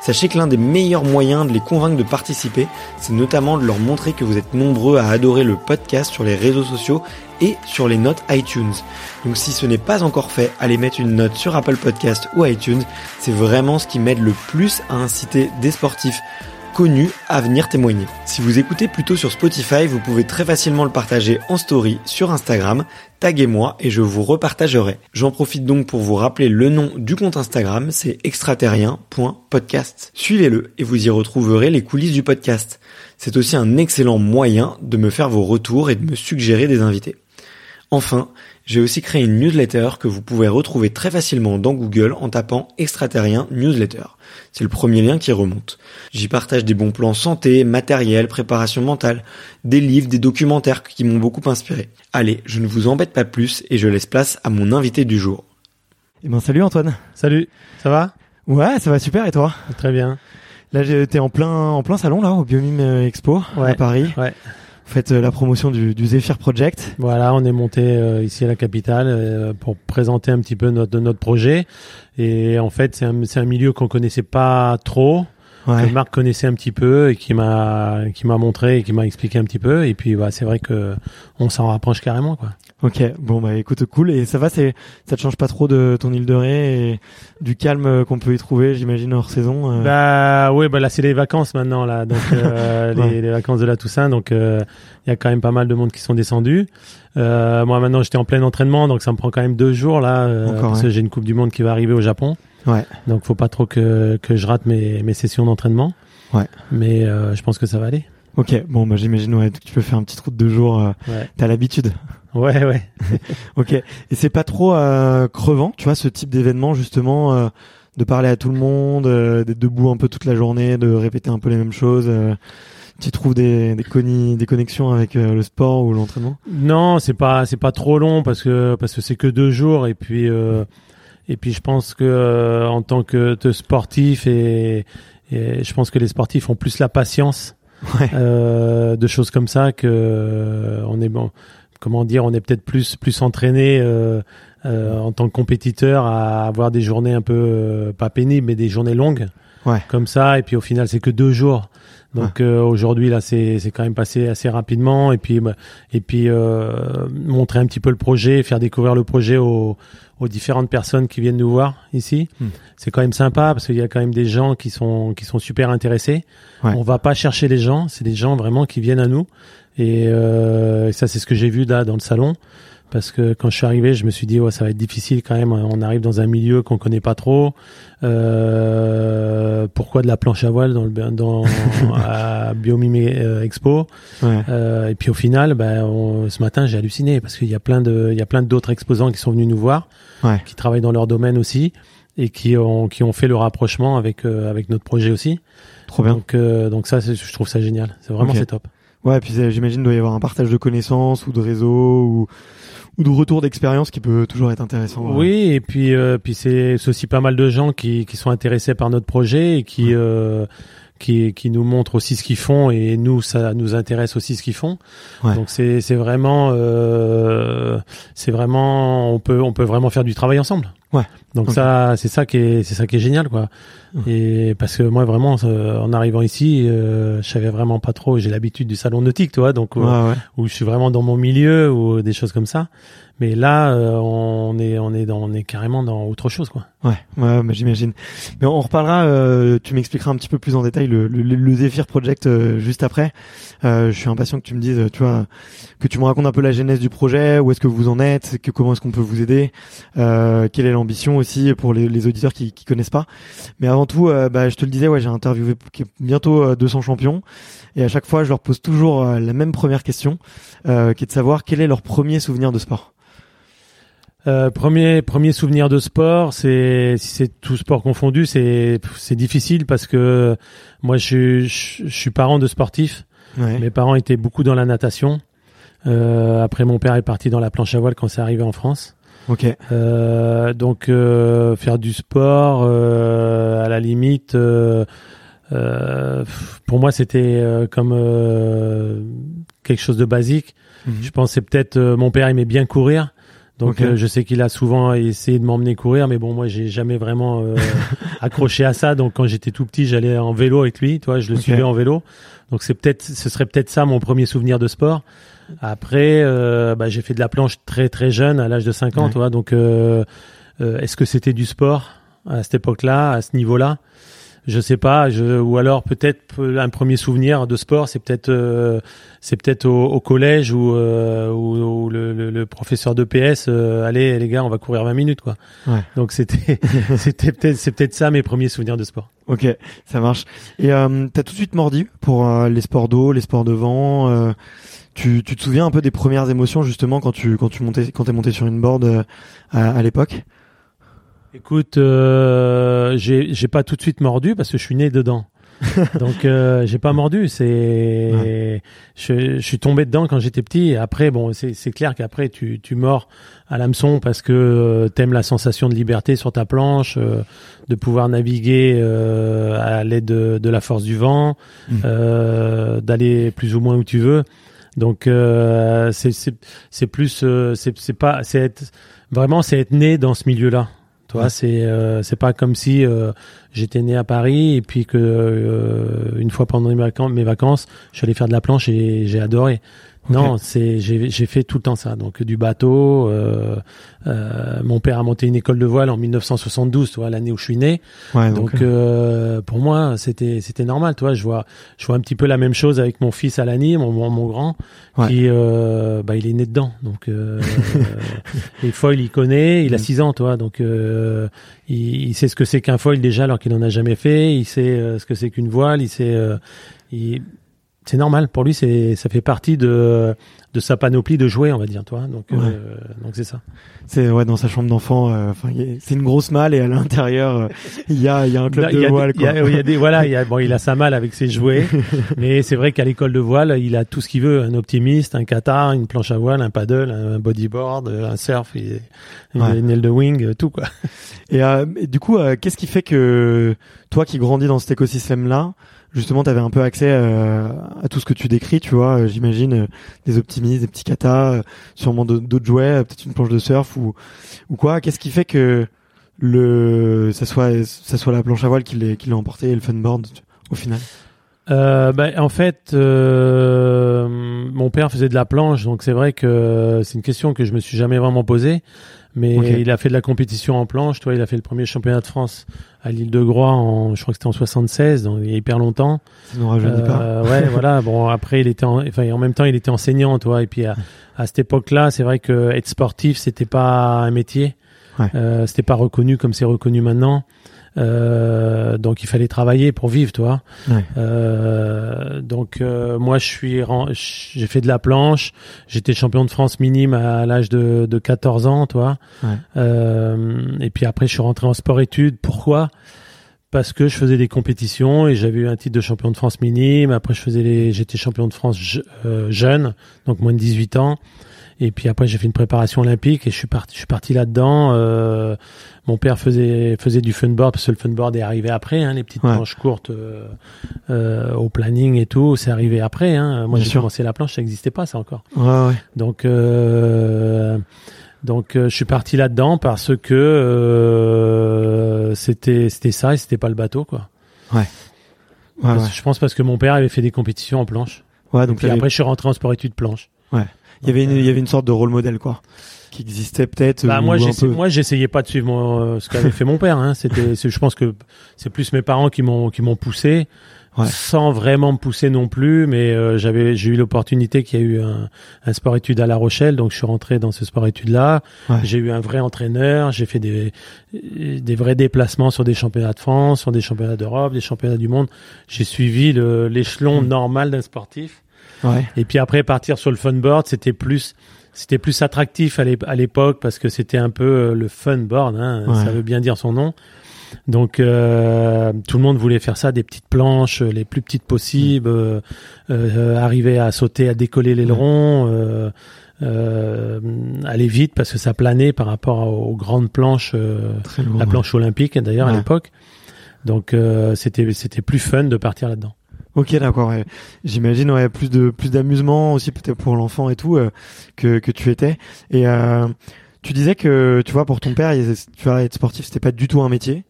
[0.00, 2.66] Sachez que l'un des meilleurs moyens de les convaincre de participer,
[2.98, 6.34] c'est notamment de leur montrer que vous êtes nombreux à adorer le podcast sur les
[6.34, 7.02] réseaux sociaux
[7.40, 8.72] et sur les notes iTunes.
[9.24, 12.44] Donc si ce n'est pas encore fait, allez mettre une note sur Apple Podcast ou
[12.44, 12.82] iTunes,
[13.18, 16.20] c'est vraiment ce qui m'aide le plus à inciter des sportifs
[16.74, 18.06] connus à venir témoigner.
[18.24, 22.30] Si vous écoutez plutôt sur Spotify, vous pouvez très facilement le partager en story sur
[22.30, 22.84] Instagram,
[23.20, 24.98] taguez-moi et je vous repartagerai.
[25.12, 30.10] J'en profite donc pour vous rappeler le nom du compte Instagram, c'est extraterrien.podcast.
[30.14, 32.80] Suivez-le et vous y retrouverez les coulisses du podcast.
[33.16, 36.80] C'est aussi un excellent moyen de me faire vos retours et de me suggérer des
[36.80, 37.16] invités.
[37.90, 38.28] Enfin,
[38.66, 42.68] j'ai aussi créé une newsletter que vous pouvez retrouver très facilement dans Google en tapant
[42.76, 44.04] extraterrien newsletter.
[44.52, 45.78] C'est le premier lien qui remonte.
[46.12, 49.24] J'y partage des bons plans santé, matériel, préparation mentale,
[49.64, 51.88] des livres, des documentaires qui m'ont beaucoup inspiré.
[52.12, 55.18] Allez, je ne vous embête pas plus et je laisse place à mon invité du
[55.18, 55.44] jour.
[56.24, 56.94] Eh ben salut Antoine.
[57.14, 57.48] Salut,
[57.82, 58.12] ça va?
[58.46, 59.54] Ouais, ça va super et toi?
[59.78, 60.18] Très bien.
[60.72, 64.12] Là, t'es en plein en plein salon là au Biomime Expo ouais, à Paris.
[64.18, 64.34] Ouais.
[64.88, 66.94] Vous faites euh, la promotion du, du Zephyr Project.
[66.96, 70.70] Voilà, on est monté euh, ici à la capitale euh, pour présenter un petit peu
[70.70, 71.66] notre notre projet.
[72.16, 75.26] Et en fait, c'est un c'est un milieu qu'on connaissait pas trop.
[75.66, 75.86] Ouais.
[75.86, 79.04] que Marc connaissait un petit peu et qui m'a qui m'a montré et qui m'a
[79.04, 80.96] expliqué un petit peu et puis bah c'est vrai que
[81.38, 82.50] on s'en rapproche carrément quoi.
[82.80, 84.72] Ok, bon bah écoute cool et ça va c'est
[85.04, 87.00] ça te change pas trop de ton île de Ré et
[87.40, 89.72] du calme qu'on peut y trouver j'imagine hors saison.
[89.72, 89.82] Euh...
[89.82, 93.10] Bah oui bah là c'est les vacances maintenant là donc euh, Ouais.
[93.10, 94.64] les, les vacances de la Toussaint donc il
[95.08, 96.68] y a quand même pas mal de monde qui sont descendus.
[97.16, 100.00] Euh, moi maintenant j'étais en plein entraînement donc ça me prend quand même deux jours
[100.00, 100.84] là euh, Encore, parce ouais.
[100.84, 102.36] que j'ai une coupe du monde qui va arriver au Japon.
[102.68, 102.86] Ouais.
[103.08, 105.94] Donc faut pas trop que, que je rate mes, mes sessions d'entraînement.
[106.32, 106.46] Ouais.
[106.70, 108.04] Mais euh, je pense que ça va aller.
[108.36, 110.78] Ok, bon bah j'imagine ouais tu peux faire une petite route de jour.
[110.80, 111.28] euh, Ouais.
[111.36, 111.92] T'as l'habitude.
[112.34, 112.82] Ouais, ouais.
[113.56, 113.72] Ok.
[113.72, 113.84] Et
[114.14, 117.48] c'est pas trop euh, crevant, tu vois, ce type d'événement justement, euh,
[117.96, 120.92] de parler à tout le monde, euh, d'être debout un peu toute la journée, de
[120.92, 122.06] répéter un peu les mêmes choses.
[122.08, 122.34] euh,
[123.00, 126.36] tu trouves des des, conni- des connexions avec euh, le sport ou l'entraînement?
[126.50, 129.86] Non, c'est pas c'est pas trop long parce que parce que c'est que deux jours
[129.86, 130.64] et puis euh,
[131.28, 134.84] et puis je pense que euh, en tant que sportif et,
[135.30, 137.54] et je pense que les sportifs ont plus la patience
[138.00, 138.10] Ouais.
[138.12, 141.30] euh, de choses comme ça que euh, on est bon
[141.80, 144.22] comment dire on est peut-être plus plus entraîné euh,
[144.66, 148.54] euh, en tant que compétiteur à avoir des journées un peu euh, pas pénibles mais
[148.54, 149.28] des journées longues.
[149.66, 149.82] Ouais.
[149.88, 151.68] comme ça et puis au final c'est que deux jours.
[152.14, 155.12] Donc euh, aujourd'hui là c'est c'est quand même passé assez rapidement.
[155.12, 155.54] Et puis bah,
[155.92, 159.76] et puis euh, montrer un petit peu le projet faire découvrir le projet aux
[160.20, 162.28] aux différentes personnes qui viennent nous voir ici.
[162.40, 162.48] Hmm.
[162.76, 165.24] c'est quand même sympa parce qu'il y a quand même des gens qui sont qui
[165.24, 166.24] sont super intéressés.
[166.64, 166.72] Ouais.
[166.74, 167.88] on va pas chercher les gens.
[167.88, 169.26] C'est des gens vraiment qui viennent à nous
[169.78, 172.34] et, euh, et ça c'est ce que j'ai vu là dans le salon
[172.90, 175.22] parce que quand je suis arrivé, je me suis dit ouais, ça va être difficile
[175.22, 175.52] quand même.
[175.52, 177.52] On arrive dans un milieu qu'on connaît pas trop.
[178.48, 181.44] Euh, pourquoi de la planche à voile dans le dans
[181.94, 183.86] à Biomime euh, Expo?
[184.22, 184.42] Ouais.
[184.48, 187.60] Euh, Et puis au final, ben, on- ce matin j'ai halluciné parce qu'il y a
[187.60, 189.88] plein de il y a plein d'autres exposants qui sont venus nous voir,
[190.24, 190.40] Ouais.
[190.46, 191.72] qui travaillent dans leur domaine aussi
[192.16, 195.40] et qui ont qui ont fait le rapprochement avec euh, avec notre projet aussi.
[195.86, 196.14] Trop bien.
[196.14, 197.96] Donc euh, donc ça je trouve ça génial.
[198.00, 198.66] C'est vraiment c'est top.
[199.08, 202.26] Ouais, puis euh, j'imagine doit y avoir un partage de connaissances ou de réseaux ou
[202.96, 205.08] ou de retour d'expérience qui peut toujours être intéressant.
[205.08, 205.16] euh.
[205.16, 208.74] Oui, et puis euh, puis c'est aussi pas mal de gens qui qui sont intéressés
[208.74, 209.94] par notre projet et qui
[210.98, 214.42] qui qui nous montrent aussi ce qu'ils font et nous ça nous intéresse aussi ce
[214.42, 214.78] qu'ils font.
[215.24, 215.34] Ouais.
[215.34, 217.78] Donc c'est c'est vraiment euh,
[218.14, 220.72] c'est vraiment on peut on peut vraiment faire du travail ensemble.
[220.92, 221.04] Ouais.
[221.34, 223.48] Donc ça c'est ça qui est c'est ça qui est génial quoi.
[224.06, 228.18] Et parce que moi vraiment euh, en arrivant ici euh, je savais vraiment pas trop
[228.18, 230.16] j'ai l'habitude du salon nautique tu vois donc euh, Ouais, ouais.
[230.36, 232.68] où je suis vraiment dans mon milieu ou des choses comme ça.
[233.20, 236.66] Mais là, euh, on est on est dans on est carrément dans autre chose quoi.
[236.84, 237.92] Ouais, ouais, bah, j'imagine.
[238.40, 239.02] Mais on reparlera.
[239.04, 242.58] euh, tu m'expliqueras un petit peu plus en détail le, le, le Zephyr Project euh,
[242.60, 243.12] juste après.
[243.64, 245.26] Euh, je suis impatient que tu me dises, tu vois,
[245.80, 247.98] que tu me racontes un peu la genèse du projet, où est-ce que vous en
[247.98, 249.50] êtes, que comment est-ce qu'on peut vous aider,
[249.96, 253.06] euh, quelle est l'ambition aussi pour les, les auditeurs qui, qui connaissent pas.
[253.58, 255.54] Mais avant tout, euh, bah, je te le disais, ouais, j'ai interviewé
[255.98, 257.22] bientôt euh, 200 champions,
[257.74, 260.18] et à chaque fois, je leur pose toujours la même première question,
[260.64, 262.92] qui est de savoir quel est leur premier souvenir de sport.
[264.26, 269.64] Euh, premier premier souvenir de sport, c'est si c'est tout sport confondu, c'est c'est difficile
[269.64, 270.36] parce que
[270.82, 273.06] moi je, je, je suis parent de sportifs.
[273.38, 273.58] Ouais.
[273.60, 275.20] Mes parents étaient beaucoup dans la natation.
[275.86, 278.50] Euh, après mon père est parti dans la planche à voile quand c'est arrivé en
[278.50, 278.96] France.
[279.28, 279.46] Ok.
[279.70, 284.84] Euh, donc euh, faire du sport, euh, à la limite, euh,
[285.52, 286.24] euh,
[286.66, 289.00] pour moi c'était euh, comme euh,
[289.62, 290.56] quelque chose de basique.
[290.86, 290.94] Mhm.
[291.02, 293.14] Je c'est peut-être euh, mon père aimait bien courir.
[293.58, 296.68] Donc euh, je sais qu'il a souvent essayé de m'emmener courir, mais bon moi j'ai
[296.68, 297.56] jamais vraiment euh,
[298.20, 298.94] accroché à ça.
[298.94, 301.72] Donc quand j'étais tout petit, j'allais en vélo avec lui, toi, je le suivais en
[301.72, 302.02] vélo.
[302.50, 305.02] Donc c'est peut-être, ce serait peut-être ça mon premier souvenir de sport.
[305.60, 308.96] Après, euh, bah, j'ai fait de la planche très très jeune, à l'âge de 5
[308.98, 309.12] ans, Ouais.
[309.12, 309.30] toi.
[309.30, 310.04] Donc euh,
[310.60, 311.90] euh, est-ce que c'était du sport
[312.28, 313.78] à cette époque-là, à ce niveau-là?
[314.48, 315.10] Je sais pas.
[315.10, 318.80] Je, ou alors peut-être peu- un premier souvenir de sport, c'est peut-être euh,
[319.20, 323.44] c'est peut-être au, au collège où, euh, où, où le, le- le professeur de PS,
[323.48, 325.36] euh, allez les gars, on va courir 20 minutes quoi.
[325.66, 325.82] Ouais.
[325.96, 326.58] Donc c'était
[326.96, 329.10] c'était peut-être c'est peut-être ça mes premiers souvenirs de sport.
[329.26, 329.46] Ok,
[329.84, 330.24] ça marche.
[330.58, 333.52] Et euh, t'as tout de suite mordu pour euh, les sports d'eau, les sports de
[333.52, 334.08] vent.
[334.08, 334.32] euh,
[334.94, 337.92] tu, tu te souviens un peu des premières émotions justement quand tu quand tu montais
[337.92, 339.02] quand t'es monté sur une board euh,
[339.50, 340.24] à, à l'époque?
[341.38, 345.24] Écoute, euh, j'ai pas tout de suite mordu parce que je suis né dedans.
[345.98, 348.60] Donc euh, j'ai pas mordu, c'est
[348.94, 350.70] je, je suis tombé dedans quand j'étais petit.
[350.70, 353.08] Et après bon, c'est clair qu'après tu tu mords
[353.48, 357.22] à l'hameçon parce que euh, t'aimes la sensation de liberté sur ta planche, euh,
[357.68, 361.36] de pouvoir naviguer euh, à l'aide de, de la force du vent,
[361.68, 361.80] Mhm.
[361.84, 364.22] euh, d'aller plus ou moins où tu veux.
[364.76, 366.12] Donc euh, c'est
[366.70, 368.70] c'est plus euh, c'est c'est pas c'est être
[369.10, 370.68] vraiment c'est être né dans ce milieu-là.
[371.08, 373.12] Tu vois, c'est euh, c'est pas comme si euh,
[373.50, 377.66] j'étais né à Paris et puis que euh, une fois pendant mes vacances, mes vacances,
[377.92, 379.62] je suis allé faire de la planche et j'ai adoré.
[380.10, 381.96] Non, c'est j'ai j'ai fait tout le temps ça.
[381.96, 383.08] Donc du bateau.
[383.08, 383.56] Euh,
[384.06, 387.36] euh, mon père a monté une école de voile en 1972, tu vois, l'année où
[387.36, 387.80] je suis né.
[388.14, 391.14] Ouais, Donc euh, pour moi, c'était c'était normal, tu vois.
[391.14, 391.44] Je vois
[391.76, 394.26] je vois un petit peu la même chose avec mon fils Alani, mon mon, mon
[394.26, 394.56] grand,
[394.96, 395.08] Ouais.
[395.08, 396.72] qui euh, bah il est né dedans.
[396.82, 397.40] Donc euh,
[398.62, 399.64] les foils, il connaît.
[399.64, 399.80] Il a Mm.
[399.80, 400.36] 6 ans, toi.
[400.36, 401.28] Donc euh,
[401.68, 404.34] il, il sait ce que c'est qu'un foil déjà, alors qu'il en a jamais fait.
[404.34, 405.82] Il sait ce que c'est qu'une voile.
[405.82, 406.14] Il sait.
[406.14, 406.36] euh,
[406.92, 407.22] il-
[407.88, 408.54] c'est normal pour lui.
[408.54, 410.14] C'est ça fait partie de
[410.54, 412.02] de sa panoplie de jouets, on va dire, toi.
[412.10, 413.40] Donc euh, donc c'est ça.
[413.86, 415.12] c'est ouais dans sa chambre d'enfant.
[415.12, 415.32] euh,
[415.80, 417.48] c'est une grosse malle et à l'intérieur euh,
[417.88, 419.12] il y a il y a un club Là, de a voile.
[419.14, 419.50] il y a- quoi.
[419.50, 421.28] il y a des voilà, il y a bon, il a sa malle avec ses
[421.28, 421.66] jouets,
[422.16, 425.14] mais c'est vrai qu'à l'école de voile, il a tout ce qu'il veut, un optimiste,
[425.14, 428.80] un kata, une planche à voile, un paddle, un bodyboard, un surf, et,
[429.34, 429.58] Ouais.
[429.58, 430.64] une aile de wing, euh, tout quoi.
[431.30, 433.54] Et, euh, et du coup, qu'est-ce qui fait que
[433.90, 435.52] toi qui grandis dans cet écosystème-là,
[435.92, 437.48] justement, tu avais un peu accès euh,
[437.82, 439.66] à tout ce que tu décris, tu vois, euh, j'imagine, euh,
[440.06, 441.42] des optimistes, des petits katas,
[441.74, 443.94] sûrement d'autres jouets, peut-être une planche de surf ou,
[444.50, 444.80] ou quoi.
[444.80, 445.66] Qu'est-ce qui fait que
[446.20, 449.54] le ça soit ça soit la planche à voile qui l'ait qui l'a emporté et
[449.54, 450.06] le funboard
[450.50, 450.80] au final?
[451.50, 456.94] Euh, bah, en fait, mon père faisait de la planche, donc c'est vrai que c'est
[456.94, 458.62] une question que je me suis jamais vraiment posée.
[459.14, 461.00] Mais il a fait de la compétition en planche.
[461.00, 462.46] Toi, il a fait le premier championnat de France
[462.82, 465.36] à l'île de Groix en, je crois que c'était en 76, donc il y a
[465.36, 466.00] hyper longtemps.
[466.26, 467.00] Ça nous rajeunit pas.
[467.00, 467.80] Euh, ouais, voilà.
[467.80, 470.42] Bon, après, il était, en, enfin, en même temps, il était enseignant, toi.
[470.42, 470.76] Et puis à,
[471.16, 474.54] à cette époque-là, c'est vrai que être sportif, c'était pas un métier.
[474.98, 475.06] Ouais.
[475.14, 477.24] Euh, c'était pas reconnu comme c'est reconnu maintenant.
[477.76, 480.42] Euh, donc il fallait travailler pour vivre, toi.
[480.68, 480.84] Ouais.
[480.96, 483.60] Euh, donc euh, moi, je suis,
[483.92, 485.32] j'ai fait de la planche.
[485.66, 488.98] J'étais champion de France minime à l'âge de, de 14 ans, toi.
[489.22, 489.30] Ouais.
[489.56, 492.18] Euh, et puis après, je suis rentré en sport-études.
[492.20, 492.68] Pourquoi?
[493.50, 496.40] Parce que je faisais des compétitions et j'avais eu un titre de champion de France
[496.40, 496.90] minime.
[496.90, 498.80] Après, je faisais les, j'étais champion de France je-
[499.30, 499.74] jeune,
[500.06, 500.98] donc moins de 18 ans.
[501.60, 504.14] Et puis après, j'ai fait une préparation olympique et je suis parti, je suis parti
[504.14, 504.70] là-dedans.
[504.74, 505.34] Euh,
[505.88, 509.02] mon père faisait faisait du funboard parce que le funboard est arrivé après, hein, les
[509.02, 509.32] petites Ouais.
[509.34, 510.28] planches courtes euh,
[510.88, 513.16] euh, au planning et tout, c'est arrivé après.
[513.16, 513.48] Hein.
[513.48, 515.24] Moi, j'ai commencé la planche, ça n'existait pas, ça encore.
[515.34, 515.74] Ouais, ouais.
[515.96, 517.58] Donc, euh,
[518.22, 523.48] donc euh, je suis parti là-dedans parce que euh, c'était c'était ça et c'était pas
[523.48, 524.08] le bateau quoi.
[524.52, 524.64] Ouais,
[525.62, 525.90] Parce- ouais.
[525.92, 528.04] Je pense parce que mon père avait fait des compétitions en planche.
[528.32, 530.10] Ouais, Donc puis avait- après je suis rentré en sport études planche.
[530.82, 532.40] Il y avait une, il y avait une sorte de rôle modèle quoi,
[532.90, 533.86] qui existait peut-être.
[533.86, 534.04] Bah ou
[534.48, 536.78] moi j'essayais pas de suivre mon- euh, ce qu'avait fait mon père.
[536.78, 536.94] Hein.
[536.94, 537.94] C'était c'est- je pense que
[538.36, 540.26] c'est plus mes parents qui m'ont qui m'ont poussé.
[540.76, 540.86] Ouais.
[540.86, 544.64] Sans vraiment me pousser non plus, mais euh, j'avais j'ai eu l'opportunité qu'il y a
[544.64, 545.08] eu un,
[545.44, 548.20] un sport études à La Rochelle, donc je suis rentré dans ce sport études là.
[548.48, 548.58] Ouais.
[548.62, 550.52] J'ai eu un vrai entraîneur, j'ai fait des,
[550.92, 554.86] des vrais déplacements sur des championnats de France, sur des championnats d'Europe, des championnats du
[554.86, 555.08] monde.
[555.48, 557.08] J'ai suivi le- l'échelon Mm.
[557.08, 558.22] normal d'un sportif.
[558.64, 558.86] Ouais.
[558.96, 561.14] Et puis après partir sur le funboard, c'était plus
[561.52, 565.36] c'était plus attractif à l'ép- à l'époque parce que c'était un peu euh, le funboard,
[565.36, 565.74] hein, Ouais.
[565.84, 566.72] ça veut bien dire son nom.
[567.46, 571.24] Donc euh, tout le monde voulait faire ça, des petites planches, euh, les plus petites
[571.24, 572.20] possibles, euh,
[572.70, 575.70] euh, arriver à sauter, à décoller l'aileron, euh,
[576.22, 577.00] euh,
[577.44, 581.18] aller vite parce que ça planait par rapport aux grandes planches, euh, lourd.
[581.18, 582.70] la planche olympique d'ailleurs à l'époque.
[583.44, 585.94] Donc euh, c'était c'était plus fun de partir là-dedans.
[586.38, 586.90] Ok, d'accord.
[586.90, 587.04] ouais.
[587.42, 590.70] J'imagine ouais, plus de plus d'amusement aussi peut-être pour l'enfant et tout euh,
[591.16, 591.98] que que tu étais.
[592.30, 592.86] Et euh,
[593.42, 594.94] tu disais que tu vois pour ton père,
[595.36, 597.04] tu vois être sportif, c'était pas du tout un métier.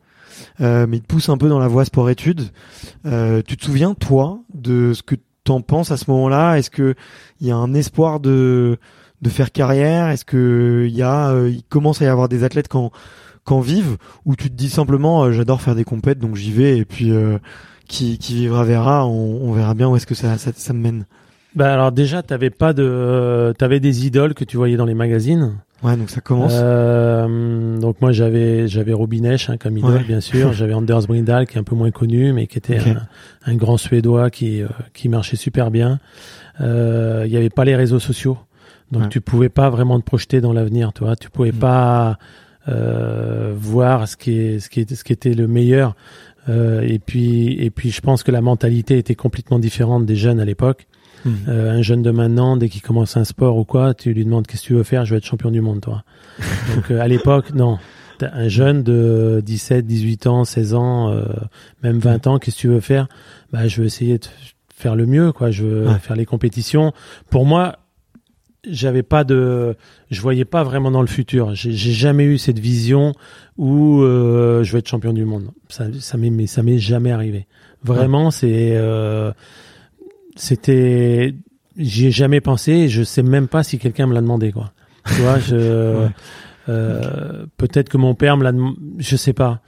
[0.63, 2.49] Euh, mais il te pousse un peu dans la voie sport-études.
[3.05, 6.57] Euh, tu te souviens, toi, de ce que t'en penses à ce moment-là?
[6.57, 6.95] Est-ce que
[7.43, 8.79] il y a un espoir de
[9.21, 10.09] de faire carrière?
[10.09, 12.93] Est-ce que il y a, euh, il commence à y avoir des athlètes quand
[13.45, 13.99] quand vivent?
[14.25, 17.39] Ou tu te dis simplement, j'adore faire des compètes, donc j'y vais et puis euh,
[17.89, 20.81] qui qui vivra verra, on, on verra bien où est-ce que ça, ça ça me
[20.81, 21.05] mène.
[21.57, 24.95] Bah alors déjà t'avais pas de euh, t'avais des idoles que tu voyais dans les
[24.95, 25.55] magazines.
[25.83, 26.53] Ouais, donc ça commence.
[26.57, 30.05] Euh, donc moi j'avais j'avais Robinech hein, comme idole Ouais.
[30.05, 33.07] bien sûr, j'avais Anders Brindal qui est un peu moins connu mais qui était un,
[33.47, 35.99] un grand suédois qui euh, qui marchait super bien.
[36.61, 38.39] Euh, Il y avait pas les réseaux sociaux.
[38.91, 39.09] Donc Ouais.
[39.09, 41.59] tu pouvais pas vraiment te projeter dans l'avenir, tu vois, tu pouvais Mm.
[41.59, 42.19] pas
[42.69, 45.95] euh, voir ce qui est ce qui est ce qui était le meilleur.
[46.49, 50.41] Euh, et puis et puis je pense que la mentalité était complètement différente des jeunes
[50.41, 50.87] à l'époque.
[51.25, 51.35] Mhm.
[51.49, 54.47] Euh, un jeune de maintenant, dès qu'il commence un sport ou quoi, tu lui demandes
[54.47, 56.05] qu'est-ce que tu veux faire, je veux être champion du monde, toi.
[56.75, 57.79] Donc euh, à l'époque, non.
[58.21, 61.25] Un jeune de 17, 18 ans, 16 ans, euh,
[61.85, 63.07] même 20 ans, qu'est-ce que tu veux faire?
[63.53, 64.27] Bah, je veux essayer de
[64.75, 65.51] faire le mieux, quoi.
[65.53, 65.99] Je veux Ouais.
[66.01, 66.93] faire les compétitions.
[67.31, 67.77] Pour moi,
[68.69, 69.77] j'avais pas de,
[70.11, 71.55] je voyais pas vraiment dans le futur.
[71.55, 73.13] J'ai jamais eu cette vision
[73.57, 75.51] où euh, je vais être champion du monde.
[75.69, 77.47] Ça, ça m'est, mais ça m'est jamais arrivé.
[77.85, 79.33] Vraiment, c'est, euh,
[80.37, 81.35] c'était,
[81.77, 82.73] j'y ai jamais pensé.
[82.73, 84.73] et Je sais même pas si quelqu'un me l'a demandé, quoi.
[85.07, 85.57] Tu vois, je,
[86.05, 86.09] Ouais.
[86.69, 88.53] euh, peut-être que mon père me l'a,
[88.99, 89.63] je sais pas.